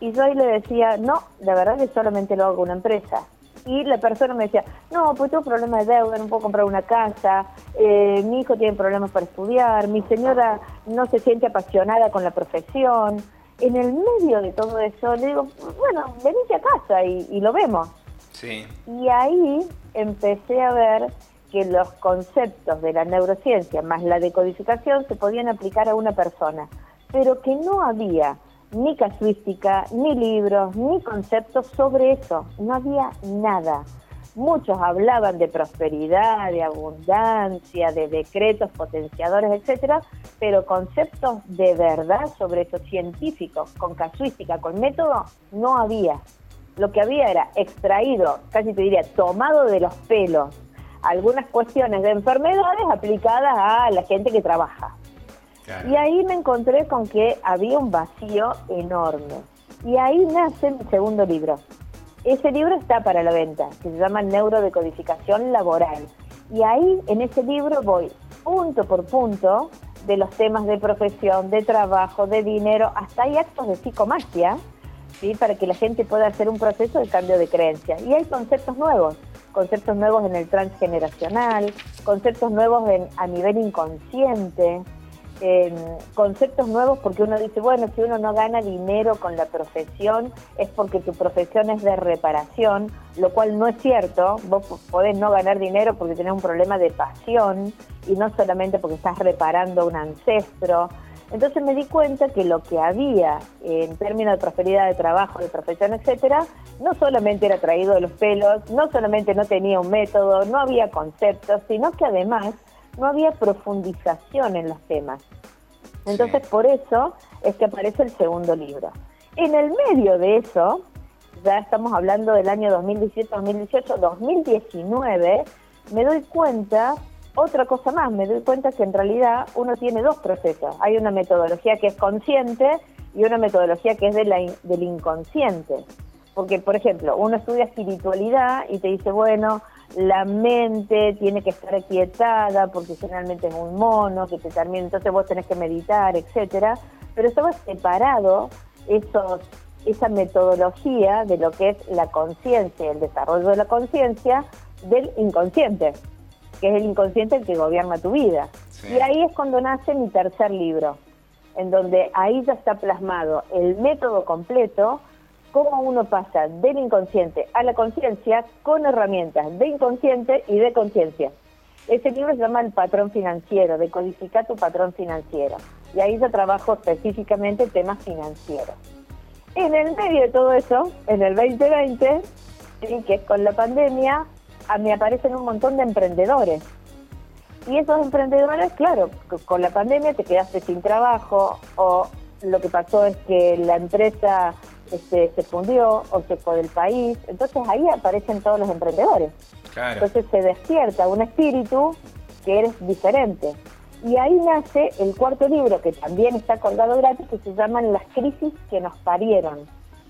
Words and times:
Y 0.00 0.12
yo 0.12 0.22
ahí 0.24 0.34
le 0.34 0.46
decía, 0.46 0.96
no, 0.96 1.22
la 1.40 1.54
verdad 1.54 1.80
es 1.80 1.88
que 1.88 1.94
solamente 1.94 2.36
lo 2.36 2.44
hago 2.44 2.56
con 2.56 2.64
una 2.64 2.74
empresa. 2.74 3.22
Y 3.66 3.84
la 3.84 3.96
persona 3.96 4.34
me 4.34 4.44
decía, 4.44 4.64
no, 4.90 5.14
pues 5.14 5.30
tengo 5.30 5.42
problemas 5.42 5.86
de 5.86 5.94
deuda, 5.94 6.18
no 6.18 6.26
puedo 6.26 6.42
comprar 6.42 6.64
una 6.64 6.82
casa, 6.82 7.46
eh, 7.78 8.22
mi 8.24 8.40
hijo 8.40 8.56
tiene 8.56 8.76
problemas 8.76 9.10
para 9.10 9.24
estudiar, 9.24 9.88
mi 9.88 10.02
señora 10.02 10.60
no 10.86 11.06
se 11.06 11.18
siente 11.18 11.46
apasionada 11.46 12.10
con 12.10 12.24
la 12.24 12.32
profesión. 12.32 13.22
En 13.64 13.76
el 13.76 13.94
medio 13.94 14.42
de 14.42 14.52
todo 14.52 14.78
eso 14.78 15.16
le 15.16 15.28
digo, 15.28 15.48
bueno, 15.78 16.14
venite 16.22 16.54
a 16.54 16.60
casa 16.60 17.02
y, 17.02 17.26
y 17.30 17.40
lo 17.40 17.52
vemos. 17.52 17.88
Sí. 18.32 18.66
Y 18.86 19.08
ahí 19.08 19.66
empecé 19.94 20.60
a 20.60 20.72
ver 20.72 21.12
que 21.50 21.64
los 21.64 21.88
conceptos 21.94 22.82
de 22.82 22.92
la 22.92 23.04
neurociencia 23.04 23.80
más 23.80 24.02
la 24.02 24.18
decodificación 24.18 25.06
se 25.08 25.16
podían 25.16 25.48
aplicar 25.48 25.88
a 25.88 25.94
una 25.94 26.12
persona, 26.12 26.68
pero 27.10 27.40
que 27.40 27.54
no 27.54 27.82
había 27.82 28.36
ni 28.72 28.96
casuística, 28.96 29.86
ni 29.92 30.14
libros, 30.14 30.76
ni 30.76 31.00
conceptos 31.02 31.66
sobre 31.68 32.12
eso, 32.12 32.44
no 32.58 32.74
había 32.74 33.10
nada. 33.22 33.84
Muchos 34.34 34.78
hablaban 34.80 35.38
de 35.38 35.48
prosperidad, 35.48 36.50
de 36.50 36.62
abundancia, 36.62 37.92
de 37.92 38.08
decretos 38.08 38.70
potenciadores, 38.70 39.52
etcétera, 39.52 40.02
pero 40.40 40.66
conceptos 40.66 41.38
de 41.46 41.74
verdad 41.74 42.26
sobre 42.36 42.62
eso 42.62 42.78
científicos, 42.78 43.72
con 43.78 43.94
casuística, 43.94 44.58
con 44.58 44.80
método, 44.80 45.24
no 45.52 45.78
había. 45.78 46.20
Lo 46.76 46.90
que 46.90 47.00
había 47.00 47.26
era 47.30 47.50
extraído, 47.54 48.40
casi 48.50 48.72
te 48.72 48.82
diría, 48.82 49.02
tomado 49.14 49.64
de 49.66 49.80
los 49.80 49.94
pelos 50.08 50.60
algunas 51.04 51.46
cuestiones 51.46 52.02
de 52.02 52.10
enfermedades 52.10 52.86
aplicadas 52.90 53.54
a 53.56 53.90
la 53.90 54.02
gente 54.02 54.32
que 54.32 54.42
trabaja. 54.42 54.96
Y 55.88 55.96
ahí 55.96 56.24
me 56.24 56.34
encontré 56.34 56.86
con 56.86 57.06
que 57.06 57.38
había 57.42 57.78
un 57.78 57.90
vacío 57.90 58.52
enorme. 58.68 59.34
Y 59.84 59.96
ahí 59.96 60.24
nace 60.26 60.70
mi 60.70 60.84
segundo 60.90 61.24
libro. 61.24 61.58
Ese 62.24 62.50
libro 62.50 62.74
está 62.76 63.00
para 63.00 63.22
la 63.22 63.32
venta, 63.32 63.68
que 63.82 63.90
se 63.90 63.98
llama 63.98 64.22
Neurodecodificación 64.22 65.52
Laboral. 65.52 66.06
Y 66.50 66.62
ahí, 66.62 67.00
en 67.06 67.20
ese 67.20 67.42
libro, 67.42 67.82
voy 67.82 68.10
punto 68.42 68.84
por 68.84 69.04
punto 69.04 69.70
de 70.06 70.16
los 70.16 70.30
temas 70.30 70.66
de 70.66 70.78
profesión, 70.78 71.50
de 71.50 71.62
trabajo, 71.62 72.26
de 72.26 72.42
dinero, 72.42 72.92
hasta 72.94 73.24
hay 73.24 73.36
actos 73.36 73.68
de 73.68 73.76
psicomagia, 73.76 74.56
¿sí? 75.20 75.34
para 75.34 75.54
que 75.54 75.66
la 75.66 75.74
gente 75.74 76.04
pueda 76.04 76.26
hacer 76.26 76.48
un 76.48 76.58
proceso 76.58 76.98
de 76.98 77.08
cambio 77.08 77.38
de 77.38 77.48
creencia. 77.48 78.00
Y 78.00 78.14
hay 78.14 78.24
conceptos 78.24 78.76
nuevos 78.76 79.16
conceptos 79.54 79.96
nuevos 79.96 80.26
en 80.26 80.36
el 80.36 80.48
transgeneracional, 80.48 81.72
conceptos 82.02 82.50
nuevos 82.50 82.90
en, 82.90 83.08
a 83.16 83.26
nivel 83.26 83.56
inconsciente, 83.56 84.82
conceptos 86.14 86.68
nuevos 86.68 86.98
porque 87.00 87.22
uno 87.22 87.38
dice, 87.38 87.60
bueno, 87.60 87.88
si 87.94 88.02
uno 88.02 88.18
no 88.18 88.32
gana 88.32 88.60
dinero 88.60 89.16
con 89.16 89.36
la 89.36 89.46
profesión 89.46 90.32
es 90.56 90.68
porque 90.70 91.00
tu 91.00 91.12
profesión 91.12 91.70
es 91.70 91.82
de 91.82 91.96
reparación, 91.96 92.90
lo 93.16 93.30
cual 93.30 93.58
no 93.58 93.66
es 93.66 93.76
cierto, 93.78 94.36
vos 94.44 94.66
podés 94.90 95.18
no 95.18 95.30
ganar 95.30 95.58
dinero 95.58 95.94
porque 95.94 96.14
tenés 96.14 96.32
un 96.32 96.40
problema 96.40 96.78
de 96.78 96.90
pasión 96.90 97.72
y 98.06 98.12
no 98.14 98.30
solamente 98.30 98.78
porque 98.78 98.96
estás 98.96 99.18
reparando 99.18 99.86
un 99.86 99.96
ancestro, 99.96 100.88
entonces 101.30 101.62
me 101.62 101.74
di 101.74 101.84
cuenta 101.86 102.28
que 102.28 102.44
lo 102.44 102.62
que 102.62 102.78
había 102.78 103.38
en 103.64 103.96
términos 103.96 104.34
de 104.34 104.40
prosperidad 104.40 104.86
de 104.86 104.94
trabajo, 104.94 105.40
de 105.40 105.48
profesión, 105.48 105.94
etcétera, 105.94 106.46
no 106.80 106.94
solamente 106.94 107.46
era 107.46 107.58
traído 107.58 107.94
de 107.94 108.02
los 108.02 108.12
pelos, 108.12 108.70
no 108.70 108.90
solamente 108.90 109.34
no 109.34 109.44
tenía 109.44 109.80
un 109.80 109.90
método, 109.90 110.44
no 110.44 110.58
había 110.58 110.90
conceptos, 110.90 111.62
sino 111.66 111.90
que 111.92 112.04
además 112.04 112.54
no 112.98 113.06
había 113.06 113.32
profundización 113.32 114.56
en 114.56 114.68
los 114.68 114.80
temas. 114.82 115.22
Entonces 116.06 116.46
por 116.48 116.66
eso 116.66 117.14
es 117.42 117.56
que 117.56 117.64
aparece 117.64 118.02
el 118.02 118.10
segundo 118.10 118.54
libro. 118.54 118.90
En 119.36 119.54
el 119.54 119.72
medio 119.72 120.18
de 120.18 120.36
eso, 120.36 120.82
ya 121.42 121.58
estamos 121.58 121.92
hablando 121.92 122.32
del 122.32 122.48
año 122.48 122.70
2017, 122.70 123.34
2018, 123.34 123.96
2019, 123.96 125.44
me 125.92 126.04
doy 126.04 126.22
cuenta 126.22 126.94
otra 127.34 127.66
cosa 127.66 127.90
más, 127.90 128.12
me 128.12 128.26
doy 128.26 128.40
cuenta 128.42 128.70
que 128.70 128.84
en 128.84 128.92
realidad 128.92 129.48
uno 129.54 129.76
tiene 129.76 130.02
dos 130.02 130.18
procesos. 130.18 130.76
Hay 130.80 130.96
una 130.96 131.10
metodología 131.10 131.76
que 131.76 131.88
es 131.88 131.94
consciente 131.94 132.78
y 133.14 133.24
una 133.24 133.38
metodología 133.38 133.96
que 133.96 134.08
es 134.08 134.14
de 134.14 134.24
la, 134.24 134.36
del 134.62 134.82
inconsciente. 134.82 135.84
Porque, 136.34 136.58
por 136.58 136.76
ejemplo, 136.76 137.16
uno 137.16 137.36
estudia 137.36 137.64
espiritualidad 137.64 138.64
y 138.68 138.78
te 138.78 138.88
dice, 138.88 139.10
bueno, 139.10 139.62
la 139.96 140.24
mente 140.24 141.16
tiene 141.18 141.42
que 141.42 141.50
estar 141.50 141.74
aquietada 141.74 142.68
porque 142.68 142.96
generalmente 142.96 143.48
es 143.48 143.54
un 143.54 143.76
mono 143.76 144.26
que 144.26 144.38
te 144.38 144.50
termina, 144.50 144.84
entonces 144.84 145.12
vos 145.12 145.26
tenés 145.26 145.46
que 145.46 145.54
meditar, 145.54 146.16
etcétera. 146.16 146.78
Pero 147.14 147.28
estaba 147.28 147.52
separado 147.52 148.50
esos, 148.88 149.40
esa 149.86 150.08
metodología 150.08 151.24
de 151.24 151.38
lo 151.38 151.50
que 151.50 151.70
es 151.70 151.88
la 151.88 152.08
conciencia, 152.08 152.90
el 152.90 153.00
desarrollo 153.00 153.48
de 153.48 153.56
la 153.56 153.66
conciencia 153.66 154.44
del 154.88 155.10
inconsciente 155.16 155.92
que 156.60 156.68
es 156.68 156.76
el 156.76 156.84
inconsciente 156.84 157.36
el 157.36 157.44
que 157.44 157.56
gobierna 157.56 157.98
tu 157.98 158.12
vida. 158.12 158.48
Y 158.88 159.00
ahí 159.00 159.22
es 159.22 159.32
cuando 159.34 159.60
nace 159.60 159.94
mi 159.94 160.08
tercer 160.08 160.50
libro, 160.50 160.96
en 161.56 161.70
donde 161.70 162.10
ahí 162.14 162.42
ya 162.44 162.54
está 162.54 162.74
plasmado 162.74 163.44
el 163.52 163.76
método 163.76 164.24
completo, 164.24 165.00
cómo 165.54 165.82
uno 165.82 166.02
pasa 166.02 166.48
del 166.48 166.76
inconsciente 166.78 167.46
a 167.54 167.62
la 167.62 167.74
conciencia 167.74 168.44
con 168.64 168.84
herramientas 168.86 169.56
de 169.56 169.68
inconsciente 169.68 170.42
y 170.48 170.58
de 170.58 170.72
conciencia. 170.72 171.30
Ese 171.86 172.10
libro 172.10 172.32
se 172.32 172.38
llama 172.38 172.60
El 172.60 172.72
patrón 172.72 173.12
financiero, 173.12 173.78
decodifica 173.78 174.42
tu 174.42 174.56
patrón 174.56 174.92
financiero. 174.94 175.56
Y 175.94 176.00
ahí 176.00 176.18
yo 176.18 176.28
trabajo 176.28 176.72
específicamente 176.72 177.68
temas 177.68 178.02
financieros. 178.02 178.74
En 179.54 179.76
el 179.76 179.94
medio 179.94 180.22
de 180.22 180.28
todo 180.30 180.52
eso, 180.54 180.90
en 181.06 181.22
el 181.22 181.36
2020, 181.36 182.20
que 183.06 183.14
es 183.14 183.20
con 183.20 183.44
la 183.44 183.52
pandemia, 183.52 184.26
mí 184.80 184.90
aparecen 184.90 185.36
un 185.36 185.44
montón 185.44 185.76
de 185.76 185.84
emprendedores. 185.84 186.64
Y 187.68 187.78
esos 187.78 188.04
emprendedores, 188.04 188.72
claro, 188.72 189.08
con 189.44 189.62
la 189.62 189.70
pandemia 189.70 190.14
te 190.14 190.24
quedaste 190.24 190.58
sin 190.58 190.82
trabajo 190.82 191.60
o 191.76 192.08
lo 192.42 192.60
que 192.60 192.68
pasó 192.68 193.04
es 193.04 193.16
que 193.18 193.56
la 193.56 193.76
empresa 193.76 194.54
este, 194.90 195.32
se 195.34 195.42
fundió 195.42 196.02
o 196.10 196.22
se 196.28 196.36
fue 196.36 196.56
del 196.56 196.68
país. 196.68 197.18
Entonces 197.26 197.56
ahí 197.68 197.86
aparecen 197.88 198.40
todos 198.42 198.58
los 198.58 198.68
emprendedores. 198.68 199.30
Entonces 199.76 200.24
se 200.30 200.42
despierta 200.42 201.08
un 201.08 201.22
espíritu 201.22 201.96
que 202.44 202.60
eres 202.60 202.86
diferente. 202.86 203.54
Y 204.04 204.16
ahí 204.16 204.34
nace 204.34 204.90
el 204.98 205.16
cuarto 205.16 205.48
libro, 205.48 205.80
que 205.80 205.92
también 205.92 206.36
está 206.36 206.58
colgado 206.58 206.96
gratis, 206.98 207.26
que 207.28 207.38
se 207.38 207.54
llaman 207.54 207.92
Las 207.92 208.04
crisis 208.14 208.52
que 208.68 208.80
nos 208.80 208.96
parieron. 208.98 209.60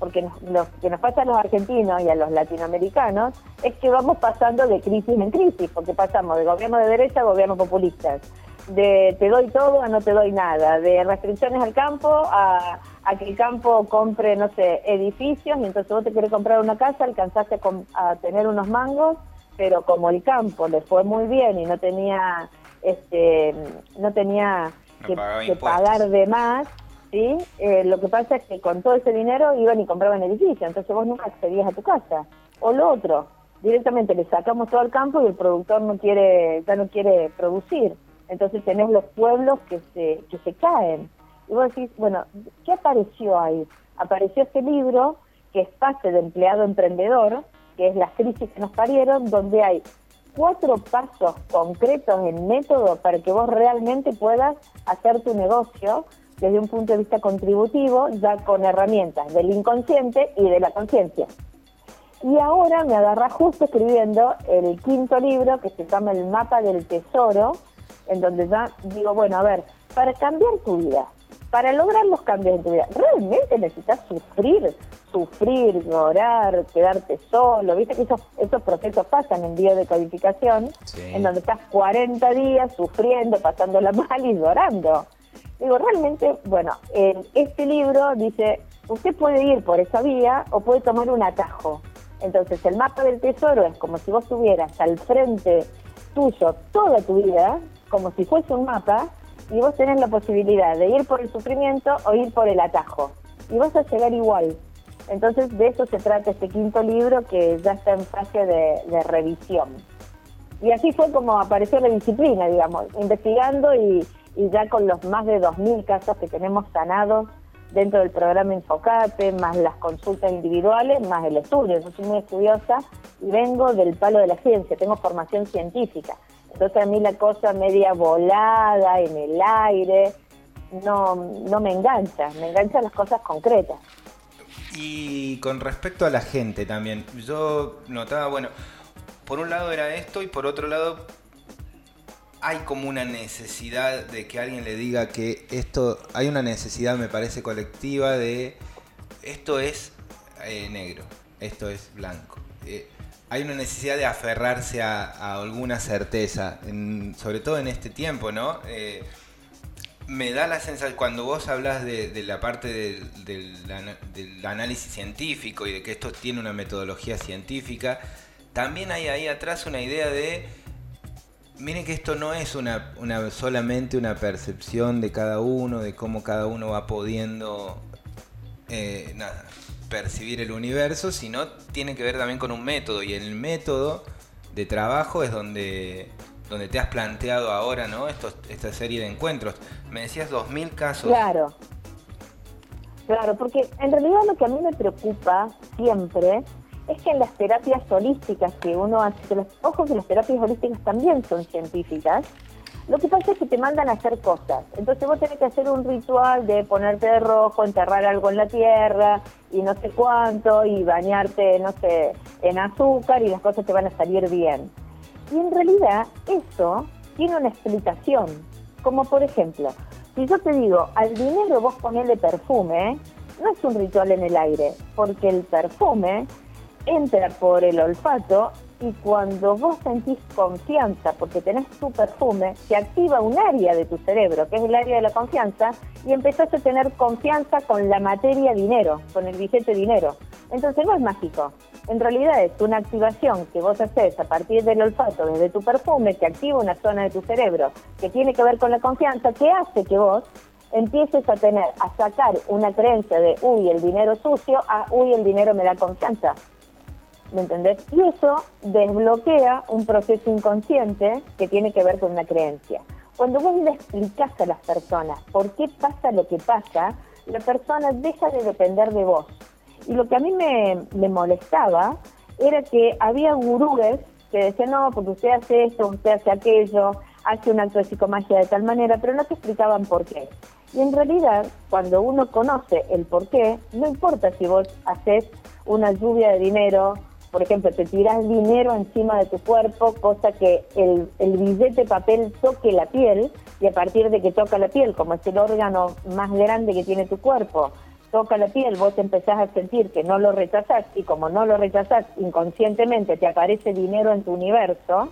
Porque 0.00 0.26
lo 0.50 0.66
que 0.80 0.90
nos 0.90 0.98
pasa 0.98 1.22
a 1.22 1.24
los 1.24 1.36
argentinos 1.36 2.02
y 2.02 2.08
a 2.08 2.16
los 2.16 2.30
latinoamericanos 2.32 3.34
es 3.62 3.72
que 3.74 3.88
vamos 3.88 4.18
pasando 4.18 4.66
de 4.66 4.80
crisis 4.80 5.14
en 5.14 5.30
crisis, 5.30 5.70
porque 5.72 5.94
pasamos 5.94 6.36
de 6.36 6.44
gobierno 6.44 6.78
de 6.78 6.88
derecha 6.88 7.20
a 7.20 7.24
gobierno 7.24 7.56
populistas, 7.56 8.20
de 8.68 9.16
te 9.18 9.28
doy 9.28 9.48
todo 9.48 9.82
a 9.82 9.88
no 9.88 10.00
te 10.00 10.12
doy 10.12 10.32
nada, 10.32 10.80
de 10.80 11.04
restricciones 11.04 11.62
al 11.62 11.74
campo 11.74 12.08
a, 12.08 12.80
a 13.04 13.16
que 13.16 13.28
el 13.28 13.36
campo 13.36 13.86
compre, 13.88 14.36
no 14.36 14.48
sé, 14.54 14.82
edificios, 14.86 15.58
y 15.58 15.64
entonces 15.64 15.90
vos 15.90 16.04
te 16.04 16.12
querés 16.12 16.30
comprar 16.30 16.60
una 16.60 16.76
casa, 16.76 17.04
alcanzaste 17.04 17.60
a 17.94 18.16
tener 18.16 18.46
unos 18.46 18.68
mangos 18.68 19.18
pero 19.56 19.82
como 19.82 20.10
el 20.10 20.22
campo 20.22 20.68
le 20.68 20.80
fue 20.80 21.04
muy 21.04 21.26
bien 21.26 21.58
y 21.58 21.64
no 21.64 21.78
tenía 21.78 22.48
este 22.82 23.54
no 23.98 24.12
tenía 24.12 24.72
que, 25.06 25.16
pagar 25.56 26.08
de 26.08 26.26
más 26.26 26.66
sí 27.10 27.36
eh, 27.58 27.84
lo 27.84 28.00
que 28.00 28.08
pasa 28.08 28.36
es 28.36 28.44
que 28.44 28.60
con 28.60 28.82
todo 28.82 28.94
ese 28.94 29.12
dinero 29.12 29.54
iban 29.54 29.80
y 29.80 29.86
compraban 29.86 30.22
edificios 30.22 30.62
entonces 30.62 30.94
vos 30.94 31.06
nunca 31.06 31.26
accedías 31.26 31.66
a 31.66 31.72
tu 31.74 31.82
casa. 31.82 32.26
O 32.60 32.72
lo 32.72 32.90
otro 32.90 33.26
directamente 33.62 34.14
le 34.14 34.24
sacamos 34.24 34.68
todo 34.68 34.80
al 34.80 34.90
campo 34.90 35.22
y 35.22 35.26
el 35.26 35.34
productor 35.34 35.82
no 35.82 35.98
quiere 35.98 36.62
ya 36.66 36.76
no 36.76 36.88
quiere 36.88 37.30
producir 37.36 37.94
entonces 38.28 38.64
tenés 38.64 38.90
los 38.90 39.04
pueblos 39.04 39.58
que 39.68 39.80
se 39.92 40.24
que 40.30 40.38
se 40.38 40.54
caen 40.54 41.10
y 41.48 41.52
vos 41.52 41.68
decís 41.68 41.90
bueno 41.96 42.24
qué 42.64 42.72
apareció 42.72 43.38
ahí 43.38 43.66
apareció 43.96 44.44
este 44.44 44.62
libro 44.62 45.16
que 45.52 45.62
es 45.62 45.68
Pase 45.78 46.10
de 46.10 46.18
empleado 46.18 46.64
emprendedor 46.64 47.44
que 47.76 47.88
es 47.88 47.96
las 47.96 48.10
crisis 48.12 48.50
que 48.50 48.60
nos 48.60 48.70
parieron, 48.70 49.30
donde 49.30 49.62
hay 49.62 49.82
cuatro 50.36 50.76
pasos 50.78 51.34
concretos 51.50 52.26
en 52.26 52.46
método 52.46 52.96
para 52.96 53.18
que 53.20 53.32
vos 53.32 53.48
realmente 53.48 54.12
puedas 54.12 54.56
hacer 54.86 55.20
tu 55.20 55.34
negocio 55.34 56.06
desde 56.40 56.58
un 56.58 56.68
punto 56.68 56.92
de 56.92 56.98
vista 56.98 57.20
contributivo, 57.20 58.08
ya 58.08 58.36
con 58.38 58.64
herramientas 58.64 59.32
del 59.32 59.50
inconsciente 59.50 60.32
y 60.36 60.48
de 60.48 60.60
la 60.60 60.70
conciencia. 60.72 61.26
Y 62.22 62.38
ahora 62.38 62.84
me 62.84 62.94
agarra 62.94 63.28
justo 63.30 63.66
escribiendo 63.66 64.34
el 64.48 64.80
quinto 64.82 65.20
libro 65.20 65.60
que 65.60 65.68
se 65.70 65.86
llama 65.86 66.12
El 66.12 66.26
mapa 66.26 66.62
del 66.62 66.86
tesoro, 66.86 67.52
en 68.08 68.20
donde 68.20 68.48
ya 68.48 68.70
digo, 68.84 69.14
bueno, 69.14 69.38
a 69.38 69.42
ver, 69.42 69.64
para 69.94 70.12
cambiar 70.14 70.52
tu 70.64 70.76
vida, 70.78 71.06
para 71.50 71.72
lograr 71.72 72.04
los 72.06 72.22
cambios 72.22 72.56
en 72.56 72.62
tu 72.62 72.72
vida, 72.72 72.86
realmente 72.94 73.58
necesitas 73.58 74.00
sufrir 74.08 74.74
sufrir, 75.14 75.84
llorar, 75.84 76.66
quedarte 76.74 77.18
solo. 77.30 77.76
Viste 77.76 77.94
que 77.94 78.02
esos, 78.02 78.20
esos 78.38 78.60
procesos 78.62 79.06
pasan 79.06 79.44
en 79.44 79.54
biodecodificación, 79.54 80.70
en 80.98 81.22
donde 81.22 81.38
estás 81.38 81.60
40 81.70 82.30
días 82.30 82.74
sufriendo, 82.74 83.38
pasándola 83.38 83.92
mal 84.08 84.26
y 84.26 84.34
llorando. 84.34 85.06
Digo, 85.60 85.78
realmente, 85.78 86.34
bueno, 86.46 86.72
en 86.92 87.24
este 87.34 87.64
libro 87.64 88.14
dice, 88.16 88.60
usted 88.88 89.14
puede 89.14 89.44
ir 89.44 89.64
por 89.64 89.78
esa 89.78 90.02
vía 90.02 90.44
o 90.50 90.58
puede 90.58 90.80
tomar 90.80 91.08
un 91.08 91.22
atajo. 91.22 91.80
Entonces, 92.20 92.64
el 92.66 92.76
mapa 92.76 93.04
del 93.04 93.20
tesoro 93.20 93.64
es 93.66 93.78
como 93.78 93.98
si 93.98 94.10
vos 94.10 94.26
tuvieras 94.26 94.80
al 94.80 94.98
frente 94.98 95.64
tuyo 96.12 96.56
toda 96.72 97.00
tu 97.02 97.22
vida, 97.22 97.60
como 97.94 98.10
si 98.10 98.24
fuese 98.24 98.52
un 98.52 98.64
mapa, 98.64 99.06
y 99.50 99.60
vos 99.60 99.76
tenés 99.76 100.00
la 100.00 100.08
posibilidad 100.08 100.76
de 100.76 100.88
ir 100.88 101.06
por 101.06 101.20
el 101.20 101.30
sufrimiento 101.30 101.94
o 102.04 102.14
ir 102.14 102.32
por 102.32 102.48
el 102.48 102.58
atajo. 102.58 103.12
Y 103.48 103.56
vas 103.56 103.74
a 103.76 103.82
llegar 103.82 104.12
igual. 104.12 104.56
Entonces 105.08 105.56
de 105.56 105.68
eso 105.68 105.86
se 105.86 105.98
trata 105.98 106.32
este 106.32 106.48
quinto 106.48 106.82
libro 106.82 107.22
que 107.22 107.58
ya 107.62 107.72
está 107.72 107.92
en 107.92 108.00
fase 108.00 108.46
de, 108.46 109.02
revisión. 109.04 109.68
Y 110.60 110.72
así 110.72 110.90
fue 110.92 111.12
como 111.12 111.38
apareció 111.38 111.78
la 111.78 111.88
disciplina, 111.88 112.48
digamos, 112.48 112.86
investigando 112.98 113.74
y, 113.74 114.04
ya 114.36 114.68
con 114.68 114.88
los 114.88 115.04
más 115.04 115.24
de 115.26 115.40
2.000 115.40 115.84
casos 115.84 116.16
que 116.16 116.26
tenemos 116.26 116.64
sanados 116.72 117.28
dentro 117.70 118.00
del 118.00 118.10
programa 118.10 118.54
Infocate, 118.54 119.30
más 119.32 119.56
las 119.56 119.76
consultas 119.76 120.32
individuales, 120.32 121.06
más 121.06 121.24
el 121.26 121.36
estudio. 121.36 121.78
Yo 121.78 121.90
soy 121.92 122.06
muy 122.06 122.18
estudiosa 122.18 122.78
y 123.20 123.30
vengo 123.30 123.72
del 123.74 123.94
palo 123.94 124.18
de 124.18 124.26
la 124.26 124.36
ciencia, 124.36 124.76
tengo 124.76 124.96
formación 124.96 125.46
científica. 125.46 126.16
Entonces 126.54 126.82
a 126.82 126.86
mí 126.86 127.00
la 127.00 127.12
cosa 127.14 127.52
media 127.52 127.92
volada, 127.92 129.00
en 129.00 129.16
el 129.16 129.40
aire, 129.42 130.12
no, 130.84 131.16
no 131.16 131.60
me 131.60 131.72
engancha, 131.72 132.30
me 132.40 132.50
enganchan 132.50 132.84
las 132.84 132.92
cosas 132.92 133.20
concretas. 133.22 133.78
Y 134.76 135.38
con 135.38 135.60
respecto 135.60 136.06
a 136.06 136.10
la 136.10 136.20
gente 136.20 136.64
también, 136.64 137.04
yo 137.26 137.80
notaba, 137.88 138.28
bueno, 138.28 138.48
por 139.24 139.40
un 139.40 139.50
lado 139.50 139.72
era 139.72 139.94
esto 139.94 140.22
y 140.22 140.28
por 140.28 140.46
otro 140.46 140.68
lado 140.68 141.06
hay 142.40 142.58
como 142.58 142.88
una 142.88 143.04
necesidad 143.04 144.04
de 144.04 144.28
que 144.28 144.38
alguien 144.38 144.64
le 144.64 144.76
diga 144.76 145.08
que 145.08 145.46
esto, 145.50 145.98
hay 146.12 146.28
una 146.28 146.42
necesidad, 146.42 146.96
me 146.96 147.08
parece, 147.08 147.42
colectiva 147.42 148.12
de 148.12 148.56
esto 149.22 149.58
es 149.58 149.92
eh, 150.44 150.68
negro, 150.70 151.04
esto 151.40 151.68
es 151.68 151.90
blanco. 151.94 152.38
Eh, 152.66 152.88
hay 153.30 153.42
una 153.42 153.54
necesidad 153.54 153.96
de 153.96 154.06
aferrarse 154.06 154.82
a, 154.82 155.40
alguna 155.40 155.80
certeza, 155.80 156.58
sobre 157.16 157.40
todo 157.40 157.58
en 157.58 157.68
este 157.68 157.90
tiempo, 157.90 158.32
¿no? 158.32 158.60
Eh, 158.66 159.02
me 160.06 160.32
da 160.32 160.46
la 160.46 160.60
sensación, 160.60 160.96
cuando 160.96 161.24
vos 161.24 161.48
hablas 161.48 161.84
de, 161.84 162.22
la 162.26 162.40
parte 162.40 163.02
del, 163.24 164.44
análisis 164.44 164.92
científico 164.92 165.66
y 165.66 165.72
de 165.72 165.82
que 165.82 165.92
esto 165.92 166.12
tiene 166.12 166.40
una 166.40 166.52
metodología 166.52 167.16
científica, 167.16 168.00
también 168.52 168.92
hay 168.92 169.08
ahí 169.08 169.26
atrás 169.26 169.66
una 169.66 169.80
idea 169.80 170.08
de, 170.08 170.46
miren 171.58 171.84
que 171.84 171.94
esto 171.94 172.14
no 172.14 172.34
es 172.34 172.54
una, 172.54 172.92
solamente 173.30 173.96
una 173.96 174.14
percepción 174.14 175.00
de 175.00 175.10
cada 175.10 175.40
uno, 175.40 175.80
de 175.80 175.94
cómo 175.94 176.22
cada 176.22 176.46
uno 176.46 176.68
va 176.68 176.86
pudiendo 176.86 177.82
eh, 178.68 179.14
percibir 179.88 180.40
el 180.40 180.52
universo, 180.52 181.12
sino 181.12 181.48
tiene 181.72 181.94
que 181.94 182.02
ver 182.02 182.18
también 182.18 182.38
con 182.38 182.52
un 182.52 182.64
método, 182.64 183.02
y 183.02 183.14
el 183.14 183.34
método 183.34 184.04
de 184.54 184.66
trabajo 184.66 185.22
es 185.22 185.30
donde 185.30 186.10
donde 186.48 186.68
te 186.68 186.78
has 186.78 186.88
planteado 186.88 187.50
ahora, 187.50 187.88
¿no? 187.88 188.06
esta 188.08 188.72
serie 188.72 189.00
de 189.00 189.06
encuentros. 189.06 189.54
Me 189.90 190.02
decías 190.02 190.30
2.000 190.30 190.74
casos. 190.74 191.10
Claro. 191.10 191.54
Claro, 193.06 193.36
porque 193.36 193.68
en 193.80 193.92
realidad 193.92 194.20
lo 194.26 194.34
que 194.34 194.44
a 194.44 194.48
mí 194.48 194.58
me 194.62 194.72
preocupa 194.72 195.48
siempre 195.76 196.42
es 196.88 197.02
que 197.02 197.10
en 197.10 197.18
las 197.18 197.30
terapias 197.34 197.82
holísticas 197.90 198.54
que 198.54 198.76
uno 198.76 199.02
hace, 199.02 199.34
los, 199.34 199.46
ojo 199.62 199.84
que 199.84 199.94
las 199.94 200.06
terapias 200.06 200.38
holísticas 200.38 200.78
también 200.84 201.24
son 201.24 201.44
científicas, 201.44 202.26
lo 202.86 202.98
que 202.98 203.08
pasa 203.08 203.32
es 203.32 203.38
que 203.38 203.46
te 203.46 203.56
mandan 203.56 203.88
a 203.88 203.92
hacer 203.92 204.18
cosas. 204.20 204.64
Entonces 204.76 205.08
vos 205.08 205.18
tenés 205.18 205.38
que 205.38 205.46
hacer 205.46 205.68
un 205.70 205.84
ritual 205.84 206.46
de 206.46 206.64
ponerte 206.64 207.06
de 207.06 207.18
rojo, 207.18 207.64
enterrar 207.64 208.04
algo 208.04 208.30
en 208.30 208.36
la 208.36 208.46
tierra 208.46 209.22
y 209.50 209.62
no 209.62 209.74
sé 209.74 209.90
cuánto, 209.90 210.66
y 210.66 210.82
bañarte, 210.84 211.58
no 211.60 211.72
sé, 211.80 212.12
en 212.42 212.58
azúcar 212.58 213.22
y 213.22 213.28
las 213.28 213.40
cosas 213.40 213.64
te 213.64 213.72
van 213.72 213.86
a 213.86 213.90
salir 213.90 214.28
bien. 214.28 214.70
Y 215.32 215.36
en 215.38 215.50
realidad 215.50 216.06
eso 216.26 216.86
tiene 217.16 217.36
una 217.36 217.48
explicación, 217.48 218.26
como 218.82 219.04
por 219.04 219.22
ejemplo, 219.22 219.70
si 220.14 220.26
yo 220.26 220.38
te 220.38 220.52
digo, 220.52 220.88
al 220.94 221.14
dinero 221.14 221.60
vos 221.60 221.74
ponele 221.76 222.16
perfume, 222.16 222.98
no 223.42 223.50
es 223.50 223.64
un 223.64 223.74
ritual 223.74 224.12
en 224.12 224.22
el 224.22 224.36
aire, 224.36 224.72
porque 224.94 225.28
el 225.28 225.42
perfume 225.42 226.26
entra 226.86 227.30
por 227.30 227.64
el 227.64 227.80
olfato 227.80 228.52
y 228.84 228.92
cuando 229.02 229.56
vos 229.56 229.78
sentís 229.82 230.18
confianza 230.34 231.12
porque 231.14 231.40
tenés 231.40 231.66
tu 231.80 231.90
perfume, 231.90 232.54
se 232.56 232.76
activa 232.76 233.20
un 233.20 233.38
área 233.38 233.74
de 233.74 233.86
tu 233.86 233.96
cerebro, 233.98 234.46
que 234.48 234.56
es 234.56 234.62
el 234.62 234.74
área 234.74 234.96
de 234.96 235.02
la 235.02 235.10
confianza, 235.10 235.70
y 236.04 236.12
empezás 236.12 236.52
a 236.52 236.58
tener 236.58 236.92
confianza 236.92 237.62
con 237.62 237.88
la 237.88 237.98
materia 237.98 238.52
dinero, 238.52 239.00
con 239.14 239.26
el 239.26 239.36
billete 239.36 239.74
dinero. 239.74 240.16
Entonces 240.50 240.84
no 240.84 240.94
es 240.94 241.00
mágico. 241.00 241.52
En 241.88 241.98
realidad 241.98 242.44
es 242.44 242.52
una 242.60 242.76
activación 242.78 243.46
que 243.52 243.60
vos 243.62 243.80
haces 243.80 244.18
a 244.20 244.24
partir 244.24 244.62
del 244.64 244.82
olfato 244.82 245.26
desde 245.26 245.48
tu 245.48 245.60
perfume, 245.60 246.14
que 246.14 246.26
activa 246.26 246.58
una 246.58 246.74
zona 246.74 247.04
de 247.04 247.10
tu 247.10 247.22
cerebro 247.22 247.72
que 247.98 248.10
tiene 248.10 248.34
que 248.34 248.42
ver 248.42 248.58
con 248.58 248.70
la 248.70 248.80
confianza, 248.80 249.32
que 249.32 249.50
hace 249.50 249.84
que 249.84 249.96
vos 249.96 250.24
empieces 250.72 251.26
a 251.28 251.34
tener, 251.34 251.64
a 251.80 251.96
sacar 251.96 252.34
una 252.48 252.72
creencia 252.72 253.18
de, 253.18 253.36
uy, 253.40 253.70
el 253.70 253.80
dinero 253.80 254.14
sucio, 254.16 254.60
a, 254.68 254.86
uy, 254.90 255.14
el 255.14 255.24
dinero 255.24 255.54
me 255.54 255.64
da 255.64 255.74
confianza. 255.74 256.34
¿Me 257.32 257.42
entendés? 257.42 257.84
Y 257.90 258.00
eso 258.02 258.36
desbloquea 258.62 259.64
un 259.68 259.86
proceso 259.86 260.30
inconsciente 260.30 261.22
que 261.36 261.48
tiene 261.48 261.72
que 261.72 261.82
ver 261.82 261.98
con 261.98 262.12
una 262.12 262.24
creencia. 262.24 262.80
Cuando 263.16 263.40
vos 263.40 263.56
le 263.62 263.70
explicás 263.70 264.40
a 264.40 264.46
las 264.46 264.58
personas 264.60 265.20
por 265.32 265.50
qué 265.52 265.68
pasa 265.80 266.12
lo 266.12 266.26
que 266.26 266.38
pasa, 266.38 266.94
la 267.26 267.40
persona 267.40 267.92
deja 267.92 268.28
de 268.30 268.42
depender 268.42 268.92
de 268.92 269.04
vos. 269.04 269.26
Y 269.86 269.94
lo 269.94 270.08
que 270.08 270.16
a 270.16 270.20
mí 270.20 270.32
me, 270.32 270.86
me 270.94 271.08
molestaba 271.08 271.96
era 272.38 272.62
que 272.62 272.96
había 273.00 273.34
gurúes 273.34 274.00
que 274.30 274.38
decían, 274.46 274.70
no, 274.70 274.90
porque 274.92 275.10
usted 275.10 275.30
hace 275.30 275.64
esto, 275.64 275.88
usted 275.88 276.10
hace 276.10 276.30
aquello, 276.30 276.92
hace 277.24 277.50
un 277.50 277.60
acto 277.60 277.78
de 277.78 277.84
psicomagia 277.84 278.38
de 278.38 278.46
tal 278.46 278.64
manera, 278.64 278.98
pero 279.00 279.14
no 279.14 279.24
te 279.24 279.34
explicaban 279.34 279.86
por 279.86 280.04
qué. 280.04 280.28
Y 280.72 280.80
en 280.80 280.92
realidad, 280.92 281.46
cuando 281.70 282.02
uno 282.02 282.28
conoce 282.30 282.84
el 282.90 283.04
por 283.04 283.28
qué, 283.28 283.58
no 283.72 283.86
importa 283.86 284.32
si 284.32 284.46
vos 284.46 284.68
haces 284.86 285.24
una 285.66 285.92
lluvia 285.92 286.30
de 286.30 286.40
dinero, 286.40 286.94
por 287.34 287.42
ejemplo, 287.42 287.72
te 287.72 287.84
tiras 287.84 288.22
dinero 288.28 288.76
encima 288.76 289.18
de 289.18 289.26
tu 289.26 289.40
cuerpo, 289.40 289.92
cosa 290.00 290.30
que 290.30 290.64
el, 290.76 291.10
el 291.18 291.36
billete 291.36 291.84
papel 291.84 292.32
toque 292.40 292.70
la 292.70 292.86
piel, 292.86 293.32
y 293.58 293.66
a 293.66 293.72
partir 293.72 294.08
de 294.08 294.22
que 294.22 294.30
toca 294.30 294.56
la 294.56 294.68
piel, 294.68 294.94
como 294.94 295.14
es 295.14 295.26
el 295.26 295.36
órgano 295.36 295.96
más 296.14 296.30
grande 296.30 296.72
que 296.72 296.84
tiene 296.84 297.06
tu 297.06 297.18
cuerpo, 297.18 297.72
toca 298.12 298.38
la 298.38 298.46
piel, 298.46 298.76
vos 298.76 298.96
empezás 298.98 299.40
a 299.40 299.52
sentir 299.52 299.90
que 299.90 300.04
no 300.04 300.20
lo 300.20 300.30
rechazás, 300.30 300.86
y 300.94 301.02
como 301.02 301.28
no 301.28 301.44
lo 301.44 301.56
rechazás, 301.56 302.06
inconscientemente 302.18 303.16
te 303.16 303.26
aparece 303.26 303.72
dinero 303.72 304.12
en 304.12 304.22
tu 304.22 304.32
universo, 304.32 305.08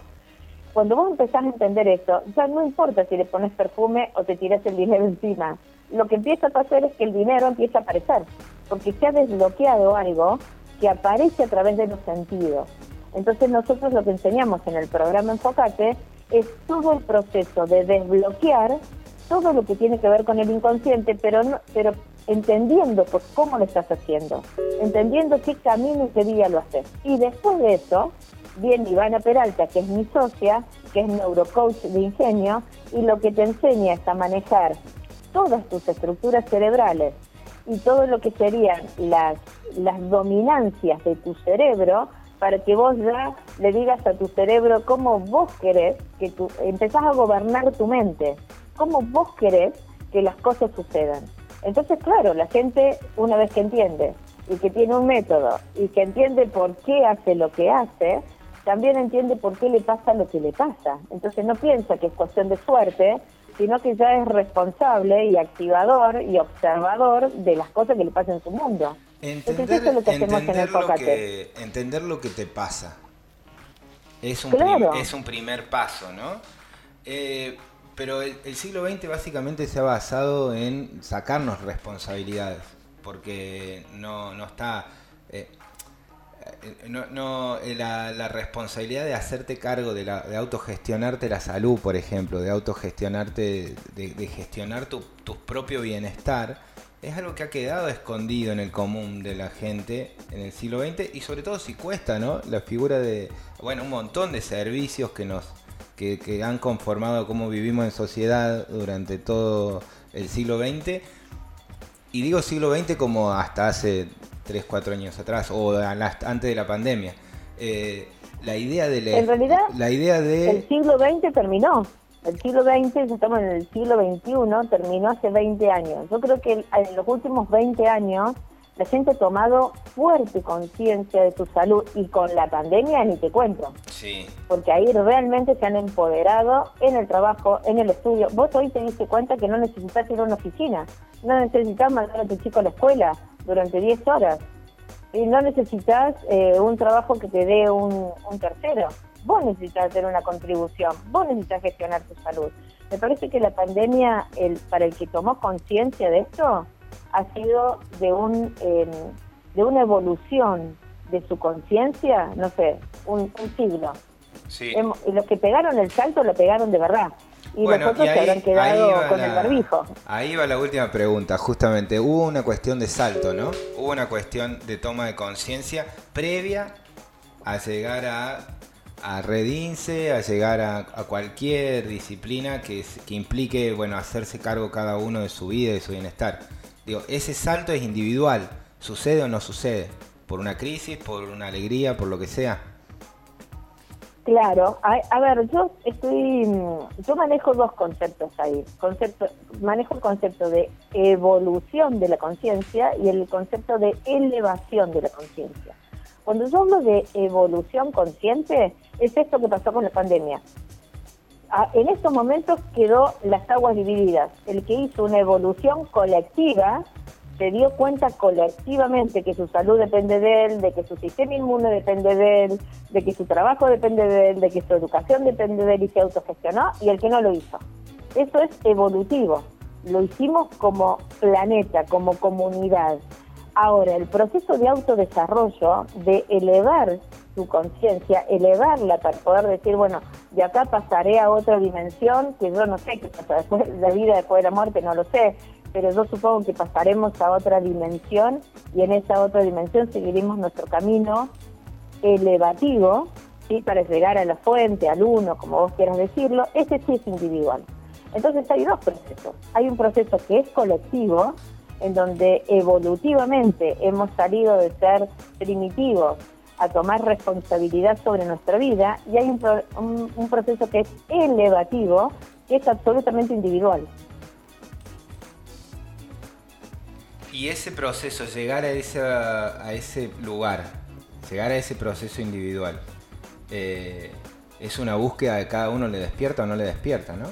cuando 0.73 0.95
vos 0.95 1.11
empezás 1.11 1.43
a 1.43 1.49
entender 1.49 1.89
eso, 1.89 2.23
ya 2.37 2.47
no 2.47 2.65
importa 2.65 3.05
si 3.07 3.17
le 3.17 3.25
pones 3.25 3.51
perfume 3.51 4.13
o 4.15 4.23
te 4.23 4.37
tiras 4.37 4.65
el 4.65 4.77
dinero 4.77 5.07
encima. 5.07 5.59
Lo 5.91 6.07
que 6.07 6.15
empieza 6.15 6.47
a 6.47 6.51
pasar 6.51 6.85
es 6.85 6.95
que 6.95 7.03
el 7.03 7.13
dinero 7.13 7.49
empieza 7.49 7.81
a 7.81 7.83
aparecer, 7.83 8.23
porque 8.69 8.93
se 8.93 9.07
ha 9.09 9.11
desbloqueado 9.11 9.97
algo 9.97 10.39
que 10.83 10.89
aparece 10.89 11.45
a 11.45 11.47
través 11.47 11.77
de 11.77 11.87
los 11.87 12.01
sentidos. 12.01 12.69
Entonces 13.15 13.49
nosotros 13.49 13.93
lo 13.93 14.03
que 14.03 14.11
enseñamos 14.11 14.63
en 14.67 14.75
el 14.75 14.89
programa 14.89 15.31
Enfocate 15.31 15.97
es 16.33 16.45
todo 16.67 16.95
el 16.95 17.05
proceso 17.05 17.67
de 17.67 17.85
desbloquear 17.85 18.79
todo 19.29 19.53
lo 19.53 19.65
que 19.65 19.77
tiene 19.77 20.01
que 20.01 20.09
ver 20.09 20.25
con 20.25 20.41
el 20.41 20.51
inconsciente, 20.51 21.15
pero 21.15 21.45
no, 21.45 21.61
pero 21.73 21.93
entendiendo 22.27 23.05
por 23.05 23.23
cómo 23.33 23.59
lo 23.59 23.65
estás 23.65 23.93
haciendo, 23.93 24.43
entendiendo 24.81 25.41
qué 25.41 25.55
camino 25.55 26.07
y 26.07 26.09
qué 26.09 26.25
día 26.25 26.49
lo 26.49 26.59
haces. 26.59 26.85
Y 27.05 27.17
después 27.17 27.59
de 27.61 27.75
eso, 27.75 28.11
viene 28.57 28.91
Ivana 28.91 29.21
Peralta, 29.21 29.69
que 29.69 29.79
es 29.79 29.87
mi 29.87 30.05
socia, 30.07 30.65
que 30.93 31.03
es 31.03 31.07
neurocoach 31.07 31.77
de 31.77 32.01
ingenio, 32.01 32.65
y 32.91 33.03
lo 33.03 33.21
que 33.21 33.31
te 33.31 33.45
enseña 33.45 33.93
es 33.93 34.09
a 34.09 34.15
manejar 34.15 34.73
todas 35.33 35.65
tus 35.69 35.89
estructuras 35.89 36.45
cerebrales 36.51 37.15
y 37.67 37.79
todo 37.79 38.07
lo 38.07 38.21
que 38.21 38.31
serían 38.33 38.83
las, 38.99 39.37
las 39.77 40.11
dominancias 40.11 41.03
de 41.05 41.17
tu 41.17 41.35
cerebro 41.35 42.09
para 42.39 42.59
que 42.59 42.75
vos 42.75 42.97
ya 42.97 43.37
le 43.61 43.73
digas 43.73 44.05
a 44.07 44.15
tu 44.15 44.27
cerebro 44.27 44.85
cómo 44.85 45.21
vos 45.21 45.53
querés 45.61 45.97
que 46.19 46.29
tú 46.31 46.49
empezás 46.61 47.05
a 47.05 47.13
gobernar 47.13 47.71
tu 47.73 47.87
mente, 47.87 48.35
cómo 48.77 49.01
vos 49.01 49.33
querés 49.37 49.73
que 50.11 50.23
las 50.23 50.35
cosas 50.37 50.71
sucedan. 50.75 51.25
Entonces, 51.63 51.99
claro, 52.03 52.35
la 52.35 52.49
gente 52.49 52.99
una 53.17 53.37
vez 53.37 53.53
que 53.53 53.61
entiende 53.61 54.15
y 54.49 54.57
que 54.57 54.71
tiene 54.71 54.97
un 54.97 55.07
método 55.07 55.59
y 55.77 55.89
que 55.89 56.03
entiende 56.03 56.47
por 56.47 56.75
qué 56.79 57.07
hace 57.07 57.37
lo 57.37 57.53
que 57.53 57.71
hace, 57.71 58.21
también 58.65 58.97
entiende 58.97 59.37
por 59.37 59.57
qué 59.59 59.69
le 59.69 59.81
pasa 59.81 60.15
lo 60.15 60.29
que 60.29 60.41
le 60.41 60.53
pasa. 60.53 60.99
Entonces 61.11 61.45
no 61.45 61.55
piensa 61.55 61.97
que 61.99 62.09
es 62.09 62.13
cuestión 62.13 62.49
de 62.49 62.57
suerte, 62.59 63.19
sino 63.57 63.79
que 63.81 63.97
ya 63.97 64.17
es 64.17 64.27
responsable 64.27 65.27
y 65.27 65.37
activador 65.37 66.23
y 66.23 66.39
observador 66.39 67.31
de 67.33 67.57
las 67.57 67.69
cosas 67.71 67.97
que 67.97 68.05
le 68.05 68.11
pasan 68.11 68.37
en 68.37 68.43
su 68.43 68.51
mundo. 68.51 68.97
Entender, 69.21 69.71
eso 69.71 69.89
es 69.89 69.95
lo 69.95 70.03
que 70.03 70.11
hacemos 70.11 70.43
en 70.43 70.51
el 70.51 70.69
que, 70.97 71.53
entender 71.57 72.03
lo 72.03 72.21
que 72.21 72.29
te 72.29 72.47
pasa. 72.47 72.97
Es 74.21 74.45
un, 74.45 74.55
es 74.97 75.13
un 75.13 75.25
primer 75.25 75.69
paso, 75.69 76.13
¿no? 76.13 76.41
Eh, 77.05 77.57
pero 77.95 78.23
el, 78.23 78.57
siglo 78.57 78.89
XX 78.89 79.09
básicamente 79.09 79.67
se 79.67 79.79
ha 79.79 79.83
basado 79.83 80.55
en 80.55 81.03
sacarnos 81.03 81.61
responsabilidades, 81.61 82.63
porque 83.03 83.85
no, 83.95 84.35
no 84.35 84.45
está... 84.45 84.87
Eh, 85.29 85.49
no, 86.89 87.07
no 87.07 87.59
eh, 87.59 87.75
la, 87.75 88.29
responsabilidad 88.29 89.05
de 89.05 89.15
hacerte 89.15 89.59
cargo 89.59 89.95
de, 89.95 90.05
la, 90.05 90.23
de 90.23 90.37
autogestionarte 90.37 91.29
la 91.29 91.41
salud, 91.41 91.79
por 91.79 91.97
ejemplo, 91.97 92.41
de 92.41 92.51
autogestionarte, 92.51 93.75
de, 93.95 94.27
gestionar 94.27 94.87
tu, 94.87 95.03
propio 95.47 95.81
bienestar, 95.81 96.61
es 97.03 97.17
algo 97.17 97.35
que 97.35 97.43
ha 97.43 97.51
quedado 97.51 97.89
escondido 97.89 98.53
en 98.53 98.61
el 98.61 98.71
común 98.71 99.23
de 99.23 99.35
la 99.35 99.51
gente 99.51 100.15
en 100.31 100.41
el 100.41 100.53
siglo 100.53 100.81
XX 100.81 101.15
y 101.15 101.21
sobre 101.21 101.43
todo 101.43 101.59
si 101.59 101.75
cuesta, 101.75 102.19
¿no? 102.19 102.41
La 102.49 102.61
figura 102.61 103.01
de, 103.01 103.29
bueno, 103.61 103.83
un 103.83 103.91
montón 103.91 104.31
de 104.33 104.41
servicios 104.41 105.11
que 105.11 105.25
nos 105.25 105.45
que, 105.97 106.19
que 106.19 106.45
han 106.45 106.59
conformado 106.59 107.27
cómo 107.27 107.49
vivimos 107.49 107.85
en 107.85 107.91
sociedad 107.91 108.69
durante 108.69 109.19
todo 109.19 109.83
el 110.13 110.29
siglo 110.29 110.59
XX. 110.59 111.03
Y 112.13 112.23
digo 112.23 112.43
siglo 112.43 112.75
XX 112.75 112.97
como 112.97 113.33
hasta 113.33 113.69
hace 113.69 114.09
3, 114.53 114.65
4 114.67 114.93
años 114.93 115.19
atrás 115.19 115.51
o 115.51 115.75
antes 115.75 116.43
de 116.43 116.55
la 116.55 116.67
pandemia. 116.67 117.15
Eh, 117.59 118.07
la 118.45 118.57
idea 118.57 118.89
de 118.89 119.19
en 119.19 119.27
realidad 119.27 119.61
la 119.77 119.89
idea 119.91 120.21
de 120.21 120.51
el 120.51 120.69
siglo 120.69 120.99
XX 120.99 121.33
terminó. 121.33 121.87
El 122.25 122.41
siglo 122.41 122.63
XX 122.63 123.11
estamos 123.11 123.39
en 123.39 123.49
el 123.49 123.69
siglo 123.71 123.97
XXI 123.97 124.69
terminó 124.69 125.11
hace 125.11 125.31
20 125.31 125.71
años. 125.71 126.11
Yo 126.11 126.21
creo 126.21 126.41
que 126.41 126.53
en 126.53 126.97
los 126.97 127.09
últimos 127.09 127.49
20 127.51 127.89
años 127.89 128.33
la 128.77 128.85
gente 128.85 129.13
ha 129.13 129.15
tomado 129.15 129.73
fuerte 129.95 130.41
conciencia 130.43 131.23
de 131.23 131.33
su 131.33 131.47
salud 131.47 131.85
y 131.95 132.07
con 132.07 132.35
la 132.35 132.49
pandemia 132.49 133.05
ni 133.05 133.17
te 133.17 133.31
cuento. 133.31 133.73
Sí. 133.91 134.27
Porque 134.49 134.71
ahí 134.71 134.87
realmente 134.93 135.55
se 135.57 135.67
han 135.67 135.77
empoderado 135.77 136.73
en 136.81 136.97
el 136.97 137.09
trabajo 137.09 137.61
en 137.65 137.79
el 137.79 137.91
estudio. 137.91 138.29
Vos 138.33 138.55
hoy 138.55 138.69
te 138.71 138.81
diste 138.81 139.07
cuenta 139.07 139.37
que 139.37 139.49
no 139.49 139.57
necesitas 139.59 140.09
ir 140.11 140.21
a 140.21 140.25
una 140.25 140.35
oficina 140.35 140.87
no 141.23 141.39
necesitas 141.39 141.93
mandar 141.93 142.21
a 142.21 142.25
tu 142.25 142.37
chico 142.37 142.59
a 142.59 142.63
la 142.63 142.69
escuela 142.71 143.13
durante 143.45 143.81
10 143.81 144.07
horas. 144.07 144.39
Y 145.13 145.27
no 145.27 145.41
necesitas 145.43 146.15
eh, 146.31 146.59
un 146.59 146.77
trabajo 146.77 147.19
que 147.19 147.29
te 147.29 147.45
dé 147.45 147.71
un, 147.71 148.13
tercero. 148.41 148.89
Vos 149.25 149.45
necesitas 149.45 149.87
hacer 149.87 150.05
una 150.07 150.23
contribución, 150.23 150.93
vos 151.11 151.27
necesitas 151.29 151.63
gestionar 151.63 152.03
tu 152.03 152.15
salud. 152.23 152.51
Me 152.91 152.99
parece 152.99 153.29
que 153.29 153.39
la 153.39 153.51
pandemia, 153.51 154.27
el, 154.37 154.59
para 154.71 154.87
el 154.87 154.95
que 154.95 155.07
tomó 155.07 155.39
conciencia 155.39 156.11
de 156.11 156.21
esto, 156.21 156.67
ha 157.13 157.25
sido 157.35 157.79
de, 158.01 158.13
un, 158.13 158.55
em, 158.61 158.91
de 159.55 159.65
una 159.65 159.83
evolución 159.83 160.77
de 161.11 161.21
su 161.29 161.39
conciencia, 161.39 162.31
no 162.37 162.49
sé, 162.51 162.79
un, 163.07 163.33
siglo. 163.57 163.93
Sí. 164.49 164.75
los 165.11 165.27
que 165.27 165.37
pegaron 165.37 165.79
el 165.79 165.91
salto 165.91 166.23
lo 166.23 166.35
pegaron 166.35 166.71
de 166.71 166.79
verdad 166.79 167.13
y 167.55 167.63
bueno, 167.63 167.87
nosotros 167.87 168.09
se 168.09 168.21
habrán 168.21 168.43
quedado 168.43 169.09
con 169.09 169.21
el 169.21 169.31
barbijo. 169.33 169.87
Ahí 170.07 170.37
va 170.37 170.47
la 170.47 170.59
última 170.59 170.91
pregunta, 170.91 171.37
justamente. 171.37 172.01
Hubo 172.01 172.27
una 172.27 172.43
cuestión 172.43 172.79
de 172.79 172.87
salto, 172.87 173.35
¿no? 173.35 173.51
Hubo 173.77 173.91
una 173.91 174.09
cuestión 174.09 174.59
de 174.67 174.79
toma 174.79 175.07
de 175.07 175.15
conciencia 175.15 175.87
previa 176.13 176.75
a 177.45 177.59
llegar 177.59 178.07
a, 178.07 178.39
a 179.03 179.23
Redince, 179.23 180.13
a 180.13 180.21
llegar 180.21 180.61
a, 180.61 180.85
cualquier 181.09 181.89
disciplina 181.89 182.63
que, 182.63 182.85
que 183.07 183.15
implique, 183.15 183.73
bueno, 183.73 183.97
hacerse 183.99 184.39
cargo 184.39 184.71
cada 184.71 184.97
uno 184.97 185.21
de 185.21 185.29
su 185.29 185.49
vida 185.49 185.73
y 185.73 185.75
de 185.75 185.81
su 185.81 185.93
bienestar. 185.93 186.41
Digo, 186.87 187.03
ese 187.09 187.35
salto 187.35 187.73
es 187.73 187.83
individual. 187.83 188.49
¿Sucede 188.81 189.23
o 189.23 189.29
no 189.29 189.41
sucede? 189.41 189.89
¿Por 190.27 190.41
una 190.41 190.57
crisis, 190.57 190.97
por 190.97 191.25
una 191.25 191.49
alegría, 191.49 191.97
por 191.97 192.09
lo 192.09 192.19
que 192.19 192.27
sea? 192.27 192.72
Claro, 194.25 194.79
a, 194.83 195.21
ver, 195.21 195.51
yo 195.51 195.73
estoy, 195.85 196.45
yo 196.45 197.17
manejo 197.17 197.55
dos 197.55 197.73
conceptos 197.73 198.31
ahí. 198.39 198.65
Concepto, 198.79 199.27
manejo 199.61 199.95
el 199.95 200.01
concepto 200.01 200.49
de 200.49 200.71
evolución 200.95 201.99
de 201.99 202.09
la 202.09 202.17
conciencia 202.17 202.97
y 202.97 203.09
el 203.09 203.29
concepto 203.29 203.79
de 203.79 203.97
elevación 204.05 204.93
de 204.93 205.03
la 205.03 205.09
conciencia. 205.09 205.75
Cuando 206.25 206.47
yo 206.47 206.61
hablo 206.61 206.83
de 206.83 207.05
evolución 207.15 207.91
consciente, 207.91 208.77
es 209.01 209.17
esto 209.17 209.41
que 209.41 209.49
pasó 209.49 209.73
con 209.73 209.83
la 209.83 209.91
pandemia. 209.91 210.41
en 211.75 211.89
estos 211.89 212.13
momentos 212.13 212.61
quedó 212.77 213.15
las 213.25 213.51
aguas 213.51 213.75
divididas. 213.75 214.31
El 214.47 214.65
que 214.65 214.75
hizo 214.75 215.03
una 215.03 215.19
evolución 215.19 215.85
colectiva 215.87 216.85
se 217.43 217.51
dio 217.51 217.71
cuenta 217.71 218.09
colectivamente 218.11 219.25
que 219.25 219.35
su 219.35 219.49
salud 219.49 219.77
depende 219.77 220.21
de 220.21 220.45
él, 220.45 220.61
de 220.61 220.73
que 220.73 220.85
su 220.85 220.97
sistema 220.99 221.35
inmune 221.35 221.71
depende 221.71 222.15
de 222.15 222.45
él, 222.45 222.61
de 222.91 223.03
que 223.03 223.13
su 223.13 223.25
trabajo 223.25 223.67
depende 223.67 224.07
de 224.07 224.31
él, 224.31 224.41
de 224.41 224.49
que 224.49 224.61
su 224.61 224.73
educación 224.73 225.25
depende 225.25 225.65
de 225.65 225.75
él 225.75 225.83
y 225.83 225.89
se 225.89 226.03
autogestionó, 226.03 226.71
y 226.81 226.89
el 226.89 227.01
que 227.01 227.09
no 227.09 227.21
lo 227.21 227.33
hizo. 227.33 227.59
Eso 228.15 228.41
es 228.43 228.57
evolutivo. 228.63 229.43
Lo 229.83 230.03
hicimos 230.03 230.55
como 230.59 230.99
planeta, 231.19 231.85
como 231.87 232.13
comunidad. 232.15 232.99
Ahora, 233.57 233.97
el 233.97 234.07
proceso 234.07 234.57
de 234.57 234.69
autodesarrollo, 234.69 235.87
de 235.97 236.25
elevar 236.29 237.01
su 237.35 237.49
conciencia, 237.49 238.21
elevarla 238.29 238.99
para 238.99 239.19
poder 239.19 239.49
decir, 239.49 239.75
bueno, 239.75 240.01
de 240.31 240.45
acá 240.45 240.65
pasaré 240.67 241.19
a 241.19 241.29
otra 241.29 241.59
dimensión, 241.59 242.35
que 242.39 242.53
yo 242.53 242.67
no 242.67 242.79
sé 242.79 243.01
qué 243.01 243.09
pasa 243.09 243.35
después, 243.39 243.69
la 243.81 243.91
vida 243.91 244.15
después 244.15 244.45
de 244.45 244.51
la 244.51 244.55
muerte, 244.55 244.81
no 244.81 244.95
lo 244.95 245.03
sé, 245.05 245.37
pero 245.73 245.91
yo 245.91 246.05
supongo 246.05 246.45
que 246.45 246.53
pasaremos 246.53 247.19
a 247.21 247.31
otra 247.33 247.61
dimensión 247.61 248.41
y 248.75 248.83
en 248.83 248.93
esa 248.93 249.23
otra 249.23 249.43
dimensión 249.43 249.91
seguiremos 249.91 250.39
nuestro 250.39 250.67
camino 250.67 251.29
elevativo, 252.03 253.09
¿sí? 253.49 253.63
para 253.63 253.83
llegar 253.83 254.19
a 254.19 254.25
la 254.25 254.37
fuente, 254.37 254.89
al 254.89 255.03
uno, 255.03 255.37
como 255.37 255.61
vos 255.61 255.73
quieras 255.73 255.97
decirlo, 255.97 256.47
ese 256.55 256.79
sí 256.81 256.95
es 256.95 257.07
individual. 257.07 257.63
Entonces 258.15 258.51
hay 258.51 258.65
dos 258.65 258.79
procesos. 258.81 259.35
Hay 259.55 259.69
un 259.69 259.77
proceso 259.77 260.19
que 260.29 260.41
es 260.41 260.49
colectivo, 260.51 261.35
en 261.81 261.95
donde 261.95 262.43
evolutivamente 262.49 263.77
hemos 263.81 264.11
salido 264.13 264.57
de 264.59 264.71
ser 264.73 265.09
primitivos 265.39 266.19
a 266.59 266.69
tomar 266.69 267.05
responsabilidad 267.05 267.99
sobre 268.05 268.25
nuestra 268.25 268.59
vida, 268.59 268.99
y 269.11 269.17
hay 269.17 269.29
un, 269.29 270.11
un 270.15 270.29
proceso 270.29 270.69
que 270.69 270.81
es 270.81 270.89
elevativo, 271.09 272.13
que 272.47 272.57
es 272.57 272.69
absolutamente 272.69 273.35
individual. 273.35 273.89
Y 277.33 277.49
ese 277.49 277.73
proceso, 277.73 278.27
llegar 278.27 278.65
a 278.65 278.71
ese, 278.71 279.01
a 279.01 279.73
ese 279.73 280.11
lugar, 280.23 280.65
llegar 281.31 281.51
a 281.51 281.57
ese 281.57 281.75
proceso 281.75 282.21
individual, 282.21 282.79
eh, 283.51 284.11
es 284.61 284.79
una 284.79 284.97
búsqueda 284.97 285.37
de 285.37 285.49
cada 285.49 285.71
uno 285.71 285.89
le 285.89 285.99
despierta 285.99 286.43
o 286.43 286.47
no 286.47 286.57
le 286.57 286.65
despierta, 286.65 287.15
¿no? 287.17 287.27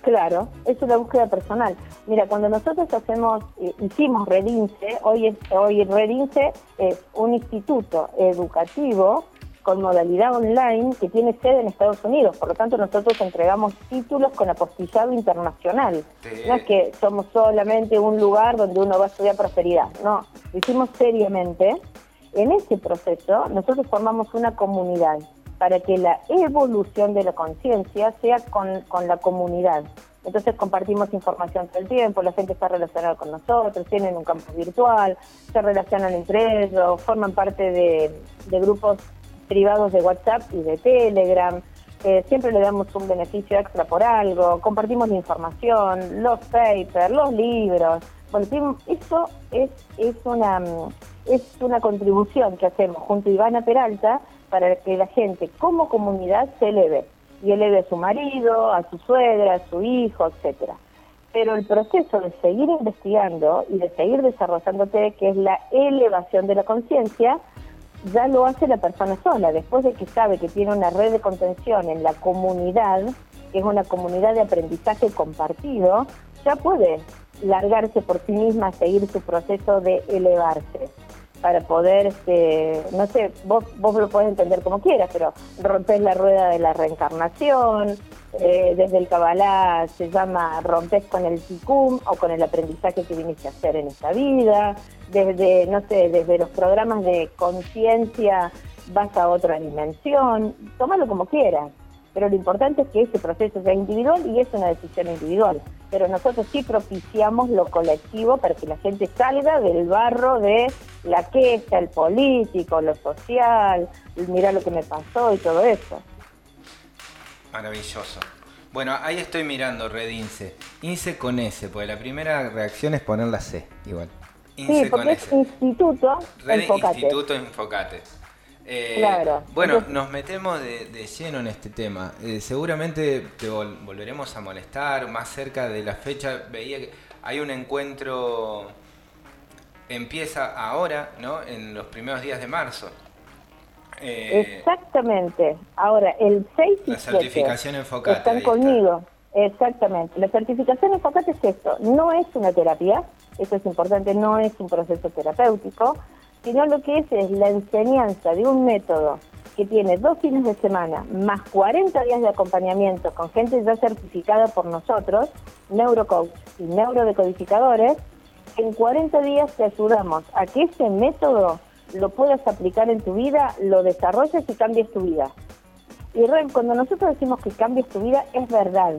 Claro, 0.00 0.48
es 0.64 0.80
una 0.80 0.96
búsqueda 0.96 1.26
personal. 1.26 1.76
Mira, 2.06 2.26
cuando 2.26 2.48
nosotros 2.48 2.92
hacemos, 2.94 3.44
eh, 3.60 3.74
hicimos 3.80 4.26
Redince, 4.28 4.98
hoy, 5.02 5.26
es, 5.26 5.36
hoy 5.50 5.84
Redince 5.84 6.52
es 6.78 6.98
un 7.14 7.34
instituto 7.34 8.08
educativo 8.18 9.26
con 9.66 9.82
modalidad 9.82 10.32
online 10.32 10.94
que 11.00 11.08
tiene 11.08 11.32
sede 11.42 11.62
en 11.62 11.66
Estados 11.66 11.98
Unidos. 12.04 12.36
Por 12.36 12.50
lo 12.50 12.54
tanto, 12.54 12.78
nosotros 12.78 13.20
entregamos 13.20 13.74
títulos 13.90 14.30
con 14.36 14.48
apostillado 14.48 15.12
internacional. 15.12 16.04
No 16.46 16.54
es 16.54 16.62
que 16.62 16.92
somos 17.00 17.26
solamente 17.32 17.98
un 17.98 18.20
lugar 18.20 18.56
donde 18.56 18.78
uno 18.78 18.96
va 18.96 19.06
a 19.06 19.08
estudiar 19.08 19.34
prosperidad. 19.34 19.88
No, 20.04 20.24
lo 20.52 20.58
hicimos 20.60 20.88
seriamente. 20.96 21.74
En 22.34 22.52
ese 22.52 22.78
proceso, 22.78 23.48
nosotros 23.48 23.88
formamos 23.88 24.32
una 24.34 24.54
comunidad 24.54 25.18
para 25.58 25.80
que 25.80 25.98
la 25.98 26.20
evolución 26.28 27.12
de 27.12 27.24
la 27.24 27.32
conciencia 27.32 28.12
sea 28.20 28.38
con, 28.38 28.82
con 28.82 29.08
la 29.08 29.16
comunidad. 29.16 29.82
Entonces 30.24 30.54
compartimos 30.54 31.12
información 31.12 31.66
todo 31.68 31.78
el 31.80 31.88
tiempo, 31.88 32.22
la 32.22 32.32
gente 32.32 32.52
está 32.52 32.68
relacionada 32.68 33.16
con 33.16 33.32
nosotros, 33.32 33.86
tienen 33.88 34.16
un 34.16 34.24
campo 34.24 34.52
virtual, 34.52 35.16
se 35.52 35.62
relacionan 35.62 36.12
entre 36.12 36.64
ellos, 36.64 37.00
forman 37.00 37.32
parte 37.32 37.62
de, 37.70 38.10
de 38.46 38.60
grupos 38.60 38.98
privados 39.48 39.92
de 39.92 40.02
WhatsApp 40.02 40.42
y 40.52 40.62
de 40.62 40.76
Telegram. 40.78 41.60
Eh, 42.04 42.24
siempre 42.28 42.52
le 42.52 42.60
damos 42.60 42.94
un 42.94 43.08
beneficio 43.08 43.58
extra 43.58 43.84
por 43.84 44.02
algo, 44.02 44.60
compartimos 44.60 45.08
la 45.08 45.16
información, 45.16 46.22
los 46.22 46.38
papers, 46.46 47.10
los 47.10 47.32
libros. 47.32 48.04
Bueno, 48.30 48.76
eso 48.86 49.28
es, 49.50 49.70
es, 49.96 50.14
una, 50.24 50.62
es 51.24 51.56
una 51.60 51.80
contribución 51.80 52.56
que 52.56 52.66
hacemos 52.66 52.98
junto 52.98 53.30
a 53.30 53.32
Ivana 53.32 53.62
Peralta 53.62 54.20
para 54.50 54.76
que 54.76 54.96
la 54.96 55.06
gente 55.06 55.48
como 55.58 55.88
comunidad 55.88 56.48
se 56.58 56.68
eleve 56.68 57.06
y 57.42 57.52
eleve 57.52 57.80
a 57.80 57.88
su 57.88 57.96
marido, 57.96 58.72
a 58.72 58.88
su 58.90 58.98
suegra, 58.98 59.54
a 59.54 59.68
su 59.68 59.82
hijo, 59.82 60.26
etcétera. 60.26 60.74
Pero 61.32 61.54
el 61.54 61.66
proceso 61.66 62.20
de 62.20 62.30
seguir 62.40 62.68
investigando 62.68 63.64
y 63.68 63.78
de 63.78 63.90
seguir 63.90 64.22
desarrollándote, 64.22 65.12
que 65.18 65.30
es 65.30 65.36
la 65.36 65.60
elevación 65.70 66.46
de 66.46 66.54
la 66.54 66.64
conciencia, 66.64 67.38
ya 68.12 68.28
lo 68.28 68.46
hace 68.46 68.66
la 68.66 68.76
persona 68.76 69.16
sola, 69.22 69.52
después 69.52 69.84
de 69.84 69.92
que 69.92 70.06
sabe 70.06 70.38
que 70.38 70.48
tiene 70.48 70.74
una 70.74 70.90
red 70.90 71.12
de 71.12 71.20
contención 71.20 71.88
en 71.88 72.02
la 72.02 72.14
comunidad, 72.14 73.02
que 73.52 73.58
es 73.58 73.64
una 73.64 73.84
comunidad 73.84 74.34
de 74.34 74.42
aprendizaje 74.42 75.10
compartido, 75.10 76.06
ya 76.44 76.56
puede 76.56 77.00
largarse 77.42 78.00
por 78.02 78.20
sí 78.20 78.32
misma 78.32 78.72
seguir 78.72 79.06
su 79.08 79.20
proceso 79.20 79.80
de 79.80 80.02
elevarse 80.08 80.90
para 81.40 81.60
poder, 81.60 82.06
este, 82.06 82.82
no 82.92 83.06
sé, 83.06 83.32
vos, 83.44 83.64
vos 83.78 83.94
lo 83.94 84.08
podés 84.08 84.28
entender 84.28 84.62
como 84.62 84.80
quieras, 84.80 85.10
pero 85.12 85.32
romper 85.62 86.00
la 86.00 86.14
rueda 86.14 86.48
de 86.48 86.58
la 86.58 86.72
reencarnación, 86.72 87.96
eh, 88.38 88.74
desde 88.76 88.98
el 88.98 89.08
Kabbalah 89.08 89.86
se 89.88 90.10
llama 90.10 90.60
rompes 90.60 91.04
con 91.06 91.24
el 91.24 91.40
tikkun 91.40 92.00
o 92.04 92.16
con 92.16 92.30
el 92.30 92.42
aprendizaje 92.42 93.04
que 93.04 93.14
viniste 93.14 93.48
a 93.48 93.50
hacer 93.50 93.76
en 93.76 93.88
esta 93.88 94.12
vida, 94.12 94.76
desde, 95.10 95.66
no 95.66 95.80
sé, 95.88 96.08
desde 96.08 96.38
los 96.38 96.50
programas 96.50 97.04
de 97.04 97.30
conciencia 97.36 98.52
vas 98.92 99.16
a 99.16 99.28
otra 99.28 99.58
dimensión, 99.58 100.54
tómalo 100.78 101.06
como 101.06 101.26
quieras, 101.26 101.70
pero 102.16 102.30
lo 102.30 102.34
importante 102.34 102.80
es 102.80 102.88
que 102.88 103.02
ese 103.02 103.18
proceso 103.18 103.62
sea 103.62 103.74
individual 103.74 104.24
y 104.26 104.40
es 104.40 104.48
una 104.52 104.68
decisión 104.68 105.06
individual, 105.08 105.60
pero 105.90 106.08
nosotros 106.08 106.46
sí 106.50 106.62
propiciamos 106.62 107.50
lo 107.50 107.66
colectivo 107.66 108.38
para 108.38 108.54
que 108.54 108.64
la 108.64 108.78
gente 108.78 109.06
salga 109.18 109.60
del 109.60 109.86
barro 109.86 110.40
de 110.40 110.66
la 111.04 111.28
queja, 111.28 111.78
el 111.78 111.90
político, 111.90 112.80
lo 112.80 112.94
social, 112.94 113.86
mira 114.28 114.50
lo 114.50 114.64
que 114.64 114.70
me 114.70 114.82
pasó 114.82 115.34
y 115.34 115.36
todo 115.36 115.62
eso. 115.62 116.00
Maravilloso. 117.52 118.20
Bueno, 118.72 118.96
ahí 119.02 119.18
estoy 119.18 119.44
mirando 119.44 119.90
Red 119.90 120.08
INSE. 120.08 120.56
INSE 120.80 121.18
con 121.18 121.38
S, 121.38 121.68
porque 121.68 121.86
la 121.86 121.98
primera 121.98 122.48
reacción 122.48 122.94
es 122.94 123.02
poner 123.02 123.26
la 123.26 123.40
C, 123.40 123.66
igual. 123.84 124.08
INSE 124.56 124.84
sí, 124.84 124.88
con 124.90 125.06
S. 125.06 125.36
Instituto 125.36 126.18
Red 126.46 126.62
Instituto 126.62 127.34
Enfocate. 127.34 128.00
Eh, 128.68 128.96
claro. 128.98 129.44
Bueno, 129.54 129.84
nos 129.88 130.10
metemos 130.10 130.60
de, 130.60 131.06
lleno 131.06 131.38
en 131.38 131.46
este 131.46 131.70
tema. 131.70 132.12
Eh, 132.22 132.40
seguramente 132.40 133.24
te 133.38 133.48
volveremos 133.48 134.36
a 134.36 134.40
molestar 134.40 135.08
más 135.08 135.28
cerca 135.28 135.68
de 135.68 135.84
la 135.84 135.94
fecha. 135.94 136.42
Veía 136.50 136.78
que 136.78 136.90
hay 137.22 137.38
un 137.38 137.50
encuentro, 137.50 138.66
empieza 139.88 140.58
ahora, 140.60 141.10
¿no? 141.20 141.42
En 141.42 141.74
los 141.74 141.86
primeros 141.86 142.22
días 142.22 142.40
de 142.40 142.48
marzo. 142.48 142.88
Eh, 144.00 144.56
Exactamente. 144.58 145.56
Ahora, 145.76 146.10
el 146.18 146.44
6 146.56 146.80
y 146.86 146.90
La 146.90 146.98
certificación 146.98 147.76
enfocada. 147.76 148.18
Están 148.18 148.40
conmigo. 148.40 149.04
Exactamente. 149.32 150.18
La 150.18 150.28
certificación 150.28 150.94
enfocate 150.94 151.30
es 151.30 151.44
esto. 151.44 151.76
No 151.80 152.10
es 152.10 152.26
una 152.34 152.52
terapia, 152.52 153.04
eso 153.38 153.56
es 153.56 153.66
importante, 153.66 154.14
no 154.14 154.38
es 154.38 154.52
un 154.58 154.66
proceso 154.66 155.10
terapéutico, 155.10 155.96
sino 156.46 156.64
lo 156.64 156.80
que 156.80 156.98
es 156.98 157.06
es 157.10 157.28
la 157.32 157.48
enseñanza 157.48 158.32
de 158.32 158.46
un 158.46 158.64
método 158.64 159.18
que 159.56 159.66
tiene 159.66 159.96
dos 159.96 160.16
fines 160.20 160.44
de 160.44 160.54
semana 160.54 161.04
más 161.12 161.40
40 161.50 162.04
días 162.04 162.20
de 162.20 162.28
acompañamiento 162.28 163.12
con 163.14 163.30
gente 163.30 163.64
ya 163.64 163.74
certificada 163.74 164.46
por 164.46 164.64
nosotros, 164.66 165.28
neurocoach 165.70 166.30
y 166.60 166.62
neurodecodificadores, 166.62 167.96
en 168.58 168.72
40 168.74 169.20
días 169.22 169.52
te 169.56 169.64
ayudamos 169.64 170.22
a 170.34 170.46
que 170.46 170.62
ese 170.62 170.88
método 170.88 171.58
lo 171.94 172.10
puedas 172.10 172.46
aplicar 172.46 172.90
en 172.90 173.00
tu 173.00 173.14
vida, 173.14 173.52
lo 173.60 173.82
desarrolles 173.82 174.44
y 174.48 174.54
cambies 174.54 174.88
tu 174.92 175.00
vida. 175.00 175.32
Y 176.14 176.28
cuando 176.52 176.76
nosotros 176.76 177.10
decimos 177.14 177.40
que 177.40 177.50
cambies 177.50 177.88
tu 177.88 177.98
vida, 177.98 178.24
es 178.32 178.46
verdad. 178.46 178.94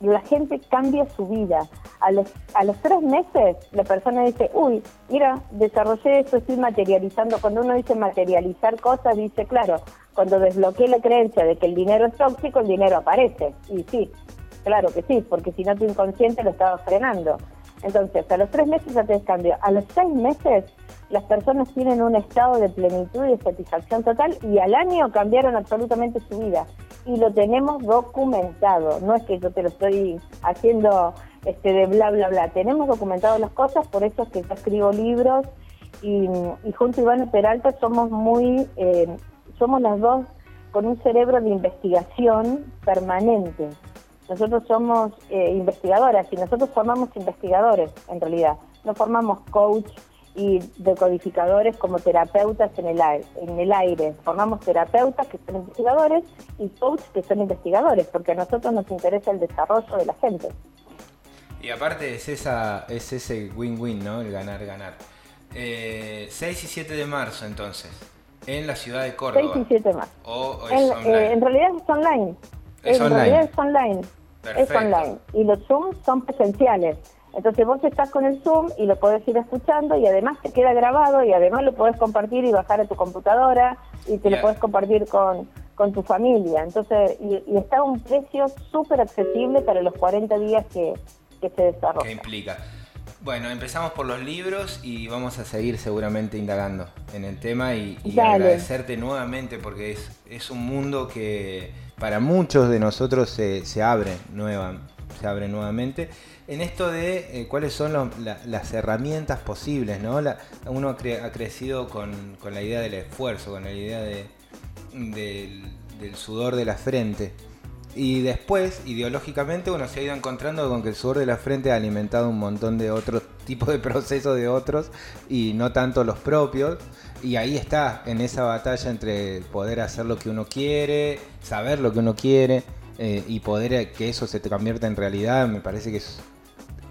La 0.00 0.20
gente 0.20 0.58
cambia 0.70 1.04
su 1.10 1.26
vida. 1.26 1.68
A 2.00 2.10
los, 2.12 2.32
a 2.54 2.64
los 2.64 2.76
tres 2.78 3.02
meses 3.02 3.56
la 3.72 3.84
persona 3.84 4.24
dice, 4.24 4.50
uy, 4.54 4.82
mira, 5.08 5.42
desarrollé 5.50 6.20
esto, 6.20 6.38
estoy 6.38 6.56
materializando. 6.56 7.38
Cuando 7.40 7.60
uno 7.60 7.74
dice 7.74 7.94
materializar 7.94 8.80
cosas, 8.80 9.16
dice, 9.16 9.44
claro, 9.46 9.76
cuando 10.14 10.38
desbloqueé 10.40 10.88
la 10.88 11.00
creencia 11.00 11.44
de 11.44 11.56
que 11.56 11.66
el 11.66 11.74
dinero 11.74 12.06
es 12.06 12.14
tóxico, 12.14 12.60
el 12.60 12.68
dinero 12.68 12.98
aparece. 12.98 13.54
Y 13.68 13.84
sí, 13.84 14.10
claro 14.64 14.90
que 14.92 15.02
sí, 15.02 15.24
porque 15.28 15.52
si 15.52 15.64
no 15.64 15.76
tu 15.76 15.84
inconsciente 15.84 16.42
lo 16.42 16.50
estaba 16.50 16.78
frenando. 16.78 17.36
Entonces, 17.82 18.30
a 18.30 18.36
los 18.36 18.50
tres 18.50 18.66
meses 18.66 18.92
ya 18.92 19.04
te 19.04 19.20
cambio. 19.22 19.56
A 19.62 19.70
los 19.70 19.84
seis 19.94 20.12
meses 20.14 20.64
las 21.08 21.24
personas 21.24 21.72
tienen 21.74 22.02
un 22.02 22.14
estado 22.14 22.58
de 22.58 22.68
plenitud 22.68 23.24
y 23.24 23.30
de 23.30 23.38
satisfacción 23.38 24.04
total 24.04 24.36
y 24.42 24.58
al 24.58 24.74
año 24.74 25.10
cambiaron 25.10 25.56
absolutamente 25.56 26.20
su 26.20 26.38
vida. 26.38 26.66
Y 27.06 27.16
lo 27.16 27.32
tenemos 27.32 27.82
documentado, 27.82 29.00
no 29.00 29.14
es 29.14 29.24
que 29.24 29.38
yo 29.38 29.50
te 29.50 29.62
lo 29.62 29.68
estoy 29.68 30.20
haciendo 30.42 31.14
este 31.44 31.72
de 31.72 31.86
bla, 31.86 32.10
bla, 32.10 32.28
bla. 32.28 32.48
Tenemos 32.50 32.86
documentado 32.86 33.38
las 33.38 33.50
cosas, 33.52 33.88
por 33.88 34.04
eso 34.04 34.22
es 34.22 34.28
que 34.28 34.42
yo 34.42 34.54
escribo 34.54 34.92
libros 34.92 35.46
y, 36.02 36.28
junto 36.76 37.00
a 37.00 37.02
Iván 37.02 37.30
Peralta 37.30 37.72
somos 37.80 38.10
muy, 38.10 38.66
eh, 38.76 39.06
somos 39.58 39.80
las 39.80 39.98
dos 39.98 40.26
con 40.70 40.86
un 40.86 40.96
cerebro 41.02 41.40
de 41.40 41.50
investigación 41.50 42.72
permanente. 42.84 43.70
Nosotros 44.30 44.62
somos 44.68 45.12
eh, 45.28 45.50
investigadoras 45.50 46.28
y 46.30 46.36
nosotros 46.36 46.70
formamos 46.72 47.08
investigadores 47.16 47.90
en 48.08 48.20
realidad, 48.20 48.56
no 48.84 48.94
formamos 48.94 49.40
coach 49.50 49.90
y 50.36 50.60
decodificadores 50.78 51.76
como 51.76 51.98
terapeutas 51.98 52.70
en 52.78 52.86
el, 52.86 53.00
aire, 53.00 53.26
en 53.40 53.58
el 53.58 53.72
aire. 53.72 54.14
Formamos 54.22 54.60
terapeutas 54.60 55.26
que 55.26 55.36
son 55.44 55.56
investigadores 55.56 56.22
y 56.60 56.68
coaches 56.68 57.06
que 57.12 57.24
son 57.24 57.40
investigadores, 57.40 58.06
porque 58.06 58.30
a 58.30 58.34
nosotros 58.36 58.72
nos 58.72 58.88
interesa 58.88 59.32
el 59.32 59.40
desarrollo 59.40 59.96
de 59.96 60.06
la 60.06 60.14
gente. 60.14 60.48
Y 61.60 61.70
aparte 61.70 62.14
es, 62.14 62.28
esa, 62.28 62.86
es 62.88 63.12
ese 63.12 63.50
win-win, 63.56 64.04
¿no? 64.04 64.20
El 64.20 64.30
ganar-ganar. 64.30 64.94
Eh, 65.56 66.28
6 66.30 66.64
y 66.64 66.66
7 66.68 66.94
de 66.94 67.06
marzo 67.06 67.46
entonces, 67.46 67.90
en 68.46 68.68
la 68.68 68.76
ciudad 68.76 69.02
de 69.02 69.16
Córdoba. 69.16 69.50
6 69.54 69.64
y 69.64 69.68
7 69.70 69.88
de 69.88 69.94
marzo. 69.96 70.12
O, 70.24 70.68
eh, 70.70 71.32
en 71.32 71.40
realidad 71.40 71.70
es 71.76 71.88
online. 71.88 72.36
Es 72.84 72.96
en 72.96 73.02
online. 73.02 73.24
realidad 73.24 73.50
es 73.50 73.58
online. 73.58 74.19
Es 74.56 74.70
online. 74.70 75.18
Y 75.34 75.44
los 75.44 75.64
Zooms 75.66 75.96
son 76.04 76.22
presenciales. 76.22 76.98
Entonces 77.34 77.64
vos 77.64 77.82
estás 77.84 78.10
con 78.10 78.24
el 78.24 78.42
Zoom 78.42 78.70
y 78.76 78.86
lo 78.86 78.96
podés 78.96 79.26
ir 79.28 79.36
escuchando 79.36 79.96
y 79.96 80.06
además 80.06 80.38
te 80.42 80.52
queda 80.52 80.72
grabado 80.72 81.22
y 81.22 81.32
además 81.32 81.62
lo 81.62 81.72
podés 81.74 81.96
compartir 81.96 82.44
y 82.44 82.50
bajar 82.50 82.80
a 82.80 82.86
tu 82.86 82.96
computadora 82.96 83.76
y 84.06 84.18
te 84.18 84.30
lo 84.30 84.40
podés 84.40 84.58
compartir 84.58 85.06
con, 85.06 85.48
con 85.76 85.92
tu 85.92 86.02
familia. 86.02 86.64
Entonces, 86.64 87.16
y, 87.20 87.56
está 87.56 87.78
a 87.78 87.82
un 87.84 88.00
precio 88.00 88.46
súper 88.70 89.00
accesible 89.00 89.60
para 89.62 89.80
los 89.82 89.94
40 89.94 90.38
días 90.38 90.66
que, 90.72 90.94
se 91.40 91.62
desarrolla. 91.62 92.06
¿Qué 92.06 92.12
implica? 92.12 92.58
Bueno, 93.22 93.50
empezamos 93.50 93.92
por 93.92 94.06
los 94.06 94.20
libros 94.20 94.80
y 94.82 95.06
vamos 95.06 95.38
a 95.38 95.44
seguir 95.44 95.76
seguramente 95.78 96.38
indagando 96.38 96.88
en 97.12 97.24
el 97.24 97.38
tema 97.38 97.74
y, 97.74 97.98
agradecerte 98.18 98.96
nuevamente 98.96 99.58
porque 99.58 99.92
es, 99.92 100.10
es 100.28 100.50
un 100.50 100.64
mundo 100.64 101.06
que 101.06 101.70
para 101.98 102.18
muchos 102.18 102.70
de 102.70 102.80
nosotros 102.80 103.28
se, 103.28 103.66
se 103.66 103.82
abre 103.82 104.16
nueva, 104.32 104.78
se 105.20 105.26
abre 105.26 105.48
nuevamente 105.48 106.08
en 106.50 106.62
esto 106.62 106.90
de 106.90 107.42
eh, 107.42 107.46
cuáles 107.46 107.72
son 107.72 108.10
las 108.24 108.72
herramientas 108.74 109.38
posibles, 109.38 110.00
¿no? 110.00 110.20
uno 110.66 110.88
ha, 110.88 110.96
crecido 111.30 111.88
con, 111.88 112.36
la 112.52 112.60
idea 112.60 112.80
del 112.80 112.94
esfuerzo, 112.94 113.52
con 113.52 113.62
la 113.62 113.70
idea 113.70 114.00
de, 114.00 114.26
del, 114.92 116.16
sudor 116.16 116.56
de 116.56 116.64
la 116.64 116.74
frente. 116.74 117.32
Y 117.94 118.22
después, 118.22 118.82
ideológicamente, 118.86 119.70
uno 119.70 119.88
se 119.88 120.00
ha 120.00 120.02
ido 120.04 120.14
encontrando 120.14 120.68
con 120.68 120.82
que 120.82 120.90
el 120.90 120.94
sudor 120.94 121.18
de 121.18 121.26
la 121.26 121.36
frente 121.36 121.72
ha 121.72 121.76
alimentado 121.76 122.28
un 122.28 122.38
montón 122.38 122.78
de 122.78 122.90
otros 122.90 123.22
tipos 123.44 123.68
de 123.68 123.78
procesos 123.78 124.36
de 124.36 124.48
otros 124.48 124.90
y 125.28 125.52
no 125.54 125.72
tanto 125.72 126.04
los 126.04 126.18
propios. 126.18 126.78
Y 127.22 127.36
ahí 127.36 127.56
está, 127.56 128.02
en 128.06 128.20
esa 128.20 128.44
batalla 128.44 128.90
entre 128.90 129.40
poder 129.52 129.80
hacer 129.80 130.06
lo 130.06 130.18
que 130.18 130.30
uno 130.30 130.46
quiere, 130.46 131.18
saber 131.42 131.80
lo 131.80 131.92
que 131.92 131.98
uno 131.98 132.14
quiere 132.14 132.62
eh, 132.98 133.24
y 133.26 133.40
poder 133.40 133.92
que 133.92 134.08
eso 134.08 134.26
se 134.26 134.40
te 134.40 134.48
convierta 134.48 134.86
en 134.86 134.96
realidad, 134.96 135.46
me 135.48 135.60
parece 135.60 135.90
que 135.90 135.98
es 135.98 136.20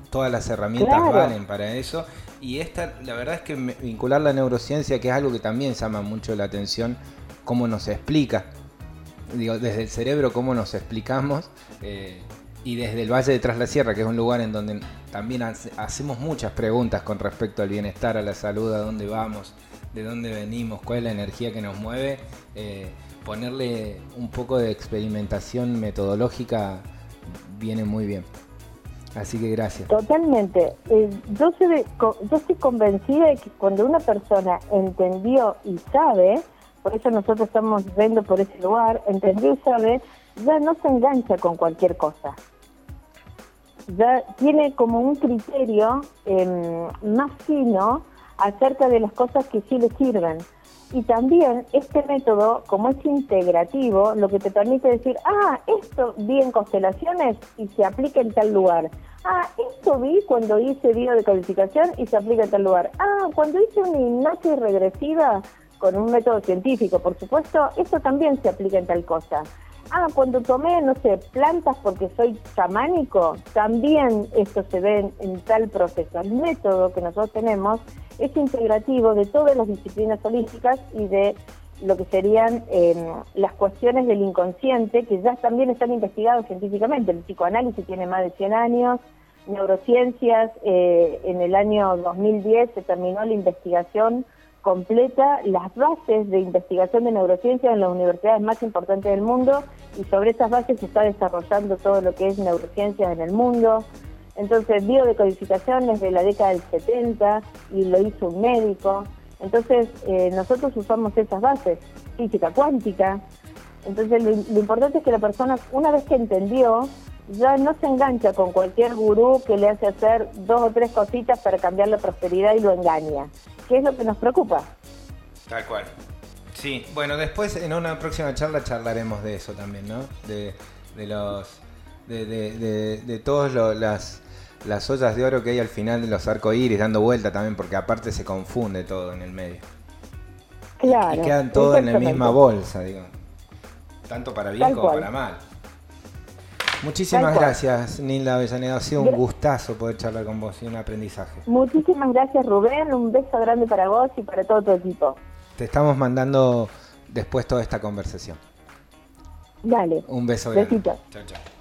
todas 0.10 0.32
las 0.32 0.50
herramientas 0.50 1.00
valen 1.14 1.46
para 1.46 1.74
eso. 1.74 2.06
Y 2.42 2.60
esta, 2.60 2.94
la 3.04 3.16
verdad 3.16 3.36
es 3.36 3.42
que 3.42 3.56
vincular 3.56 4.22
la 4.22 4.34
neurociencia, 4.34 5.00
que 5.00 5.10
es 5.10 5.14
algo 5.14 5.32
que 5.32 5.40
también 5.40 5.74
llama 5.74 6.02
mucho 6.02 6.36
la 6.36 6.46
atención, 6.46 6.98
cómo 7.44 7.68
nos 7.68 7.88
explica. 7.88 8.46
Digo, 9.34 9.60
desde 9.60 9.84
el 9.84 9.90
cerebro, 9.90 10.34
cómo 10.34 10.54
nos 10.54 10.74
explicamos. 10.74 11.50
Eh, 11.82 12.22
y 12.64 12.76
desde 12.76 13.02
el 13.02 13.12
Valle 13.12 13.32
de 13.32 13.40
Tras 13.40 13.58
la 13.58 13.68
Sierra, 13.68 13.94
que 13.94 14.02
es 14.02 14.08
un 14.08 14.18
lugar 14.18 14.42
en 14.42 14.52
donde 14.52 14.82
también 15.12 15.44
hacemos 15.44 16.20
muchas 16.20 16.52
preguntas 16.52 17.04
con 17.04 17.18
respecto 17.20 17.64
al 17.64 17.70
bienestar, 17.70 18.18
a 18.18 18.22
la 18.22 18.34
salud, 18.34 18.74
a 18.74 18.80
dónde 18.80 19.08
vamos, 19.08 19.54
de 19.94 20.04
dónde 20.04 20.34
venimos, 20.34 20.82
cuál 20.82 21.00
es 21.00 21.04
la 21.06 21.12
energía 21.12 21.54
que 21.54 21.62
nos 21.62 21.80
mueve, 21.80 22.20
eh, 22.56 22.90
ponerle 23.24 24.02
un 24.18 24.30
poco 24.30 24.58
de 24.58 24.72
experimentación 24.72 25.80
metodológica 25.80 26.82
viene 27.58 27.86
muy 27.86 28.06
bien. 28.06 28.24
Así 29.16 29.40
que 29.40 29.50
gracias. 29.50 29.88
Totalmente. 29.88 30.74
Eh, 30.90 31.10
yo, 31.32 31.50
yo 31.60 32.38
estoy 32.38 32.56
convencida 32.56 33.28
de 33.28 33.38
que 33.38 33.50
cuando 33.52 33.86
una 33.86 34.00
persona 34.00 34.60
entendió 34.72 35.56
y 35.64 35.78
sabe, 35.92 36.42
por 36.82 36.96
eso 36.96 37.10
nosotros 37.10 37.48
estamos 37.48 37.84
viendo 37.96 38.24
por 38.24 38.40
ese 38.40 38.58
lugar, 38.60 39.02
entendió 39.08 39.58
sabe, 39.64 40.02
ya 40.46 40.60
no 40.60 40.76
se 40.76 40.88
engancha 40.88 41.38
con 41.38 41.58
cualquier 41.58 41.98
cosa. 41.98 42.36
Ya 43.98 44.24
tiene 44.38 44.74
como 44.76 45.00
un 45.00 45.16
criterio 45.16 46.02
em, 46.26 46.88
más 47.02 47.32
fino 47.46 48.04
acerca 48.38 48.88
de 48.88 49.00
las 49.00 49.12
cosas 49.14 49.48
que 49.48 49.62
sí 49.62 49.78
le 49.78 49.90
sirven. 49.90 50.38
Y 50.92 51.04
también 51.04 51.66
este 51.72 52.04
método, 52.04 52.64
como 52.66 52.90
es 52.90 53.06
integrativo, 53.06 54.16
lo 54.16 54.28
que 54.28 54.40
te 54.40 54.50
permite 54.50 54.88
decir, 54.90 55.16
ah, 55.24 55.60
esto 55.68 56.16
vi 56.18 56.42
en 56.42 56.52
constelaciones 56.52 57.38
y 57.58 57.68
se 57.68 57.86
aplica 57.86 58.22
en 58.22 58.34
tal 58.34 58.54
lugar. 58.54 58.90
Ah, 59.24 59.48
esto 59.58 60.00
vi 60.00 60.20
cuando 60.28 60.60
hice 60.60 60.94
biodecodificación 60.94 61.92
y 61.98 62.08
se 62.08 62.18
aplica 62.18 62.44
en 62.44 62.50
tal 62.50 62.64
lugar. 62.64 62.90
Ah, 62.98 63.28
cuando 63.36 63.60
hice 63.62 63.82
una 63.82 64.00
hipnosis 64.00 64.60
regresiva 64.60 65.42
con 65.80 65.96
un 65.96 66.12
método 66.12 66.40
científico, 66.42 67.00
por 67.00 67.18
supuesto, 67.18 67.70
esto 67.78 68.00
también 68.00 68.40
se 68.42 68.50
aplica 68.50 68.78
en 68.78 68.86
tal 68.86 69.04
cosa. 69.06 69.44
Ah, 69.92 70.08
cuando 70.14 70.42
tomé, 70.42 70.82
no 70.84 70.94
sé, 71.02 71.18
plantas 71.32 71.76
porque 71.82 72.10
soy 72.16 72.40
chamánico, 72.56 73.36
también 73.54 74.28
esto 74.38 74.64
se 74.70 74.80
ve 74.80 75.00
en, 75.00 75.14
en 75.20 75.40
tal 75.42 75.68
proceso. 75.70 76.20
El 76.20 76.34
método 76.34 76.94
que 76.94 77.02
nosotros 77.02 77.32
tenemos 77.32 77.80
es 78.20 78.36
integrativo 78.38 79.16
de 79.16 79.26
todas 79.26 79.56
las 79.56 79.68
disciplinas 79.68 80.20
holísticas 80.24 80.80
y 80.94 81.08
de 81.08 81.36
lo 81.82 81.96
que 81.98 82.06
serían 82.06 82.64
em, 82.70 82.98
las 83.36 83.54
cuestiones 83.54 84.06
del 84.08 84.22
inconsciente, 84.22 85.06
que 85.06 85.22
ya 85.22 85.36
también 85.38 85.70
están 85.70 85.92
investigados 85.92 86.46
científicamente. 86.48 87.12
El 87.12 87.20
psicoanálisis 87.20 87.86
tiene 87.86 88.06
más 88.06 88.24
de 88.24 88.32
100 88.32 88.54
años, 88.54 89.00
neurociencias, 89.48 90.52
eh, 90.64 91.22
en 91.24 91.42
el 91.42 91.56
año 91.56 91.98
2010 91.98 92.72
se 92.76 92.82
terminó 92.82 93.24
la 93.24 93.34
investigación 93.34 94.26
completa, 94.62 95.42
las 95.46 95.74
bases 95.76 96.30
de 96.30 96.40
investigación 96.40 97.06
de 97.06 97.12
neurociencia 97.12 97.72
en 97.72 97.80
las 97.80 97.90
universidades 97.90 98.42
más 98.42 98.62
importantes 98.62 99.12
del 99.12 99.22
mundo 99.22 99.64
y 100.00 100.04
sobre 100.06 100.32
esas 100.32 100.50
bases 100.50 100.80
se 100.80 100.86
está 100.86 101.02
desarrollando 101.02 101.78
todo 101.78 102.02
lo 102.02 102.14
que 102.14 102.28
es 102.28 102.38
neurociencias 102.38 103.12
en 103.12 103.22
el 103.22 103.32
mundo. 103.32 103.84
Entonces, 104.36 104.86
biodecodificación 104.86 105.90
es 105.90 106.00
de 106.00 106.12
la 106.12 106.24
década 106.24 106.52
del 106.52 106.62
70 106.62 107.42
y 107.74 107.86
lo 107.86 108.02
hizo 108.02 108.28
un 108.28 108.42
médico. 108.42 109.04
Entonces, 109.40 109.90
eh, 110.06 110.30
nosotros 110.34 110.76
usamos 110.76 111.16
esas 111.18 111.42
bases, 111.42 111.80
física 112.18 112.52
cuántica. 112.52 113.20
Entonces, 113.86 114.24
lo, 114.24 114.60
importante 114.60 115.00
es 115.00 115.04
que 115.04 115.12
la 115.12 115.20
persona, 115.20 115.58
una 115.72 115.92
vez 115.92 116.04
que 116.04 116.16
entendió, 116.16 116.88
ya 117.30 117.58
no 117.58 117.74
se 117.80 117.86
engancha 117.86 118.34
con 118.34 118.52
cualquier 118.52 118.96
gurú 118.96 119.42
que 119.46 119.58
le 119.58 119.70
hace 119.70 119.88
hacer 119.88 120.30
dos 120.36 120.62
o 120.62 120.72
tres 120.72 120.92
cositas 120.92 121.40
para 121.40 121.58
cambiar 121.58 121.88
la 121.88 121.98
prosperidad 121.98 122.56
y 122.56 122.60
lo 122.60 122.74
engaña, 122.74 123.28
¿Qué 123.70 123.78
es 123.78 123.84
lo 123.84 123.96
que 123.96 124.04
nos 124.04 124.18
preocupa. 124.18 124.64
Tal 125.48 125.66
cual. 125.66 125.86
Sí, 126.56 126.86
bueno, 126.94 127.16
después 127.16 127.56
en 127.56 127.72
una 127.72 127.98
próxima 127.98 128.34
charla 128.34 128.64
charlaremos 128.64 129.24
de 129.24 129.36
eso 129.36 129.54
también, 129.54 129.88
¿no? 129.88 130.04
De, 130.28 130.54
los. 131.08 131.48
de, 132.08 132.26
de, 132.26 132.98
de 132.98 133.20
todas 133.20 133.54
las 133.54 134.22
las 134.66 134.90
ollas 134.90 135.16
de 135.16 135.24
oro 135.24 135.44
que 135.44 135.52
hay 135.52 135.60
al 135.60 135.68
final 135.68 136.02
de 136.02 136.08
los 136.08 136.28
arcoíris 136.28 136.80
dando 136.80 137.02
vuelta 137.02 137.32
también, 137.32 137.56
porque 137.56 137.76
aparte 137.76 138.12
se 138.12 138.26
confunde 138.26 138.84
todo 138.84 139.14
en 139.14 139.22
el 139.22 139.32
medio. 139.32 139.62
Claro. 140.80 141.22
Y 141.22 141.26
quedan 141.26 141.52
todos 141.52 141.78
en 141.78 141.86
la 141.86 142.00
misma 142.00 142.30
bolsa, 142.30 142.82
digo. 142.82 143.02
Tanto 144.08 144.34
para 144.34 144.52
bien 144.52 144.74
como 144.74 144.92
para 144.92 145.12
mal. 145.12 145.38
Muchísimas 146.84 147.36
gracias, 147.36 148.00
Nilda 148.00 148.36
Avellaneda. 148.36 148.78
Ha 148.78 148.80
sido 148.80 149.02
un 149.02 149.12
gustazo 149.12 149.76
poder 149.76 149.98
charlar 149.98 150.26
con 150.26 150.40
vos 150.40 150.62
y 150.62 150.68
un 150.68 150.76
aprendizaje. 150.76 151.42
Muchísimas 151.46 152.14
gracias, 152.14 152.46
Rubén. 152.46 152.94
Un 152.94 153.12
beso 153.12 153.38
grande 153.40 153.68
para 153.68 153.90
vos 153.90 154.10
y 154.16 154.22
para 154.22 154.44
todo 154.44 154.62
tu 154.62 154.72
equipo. 154.72 155.16
Te 155.58 155.66
estamos 155.66 155.98
mandando 155.98 156.70
después 157.10 157.46
toda 157.46 157.62
esta 157.62 157.80
conversación. 157.80 158.38
Dale. 159.62 160.04
Un 160.08 160.26
beso 160.26 160.52
grande. 160.52 160.82
Chao, 160.82 161.24
chao. 161.26 161.59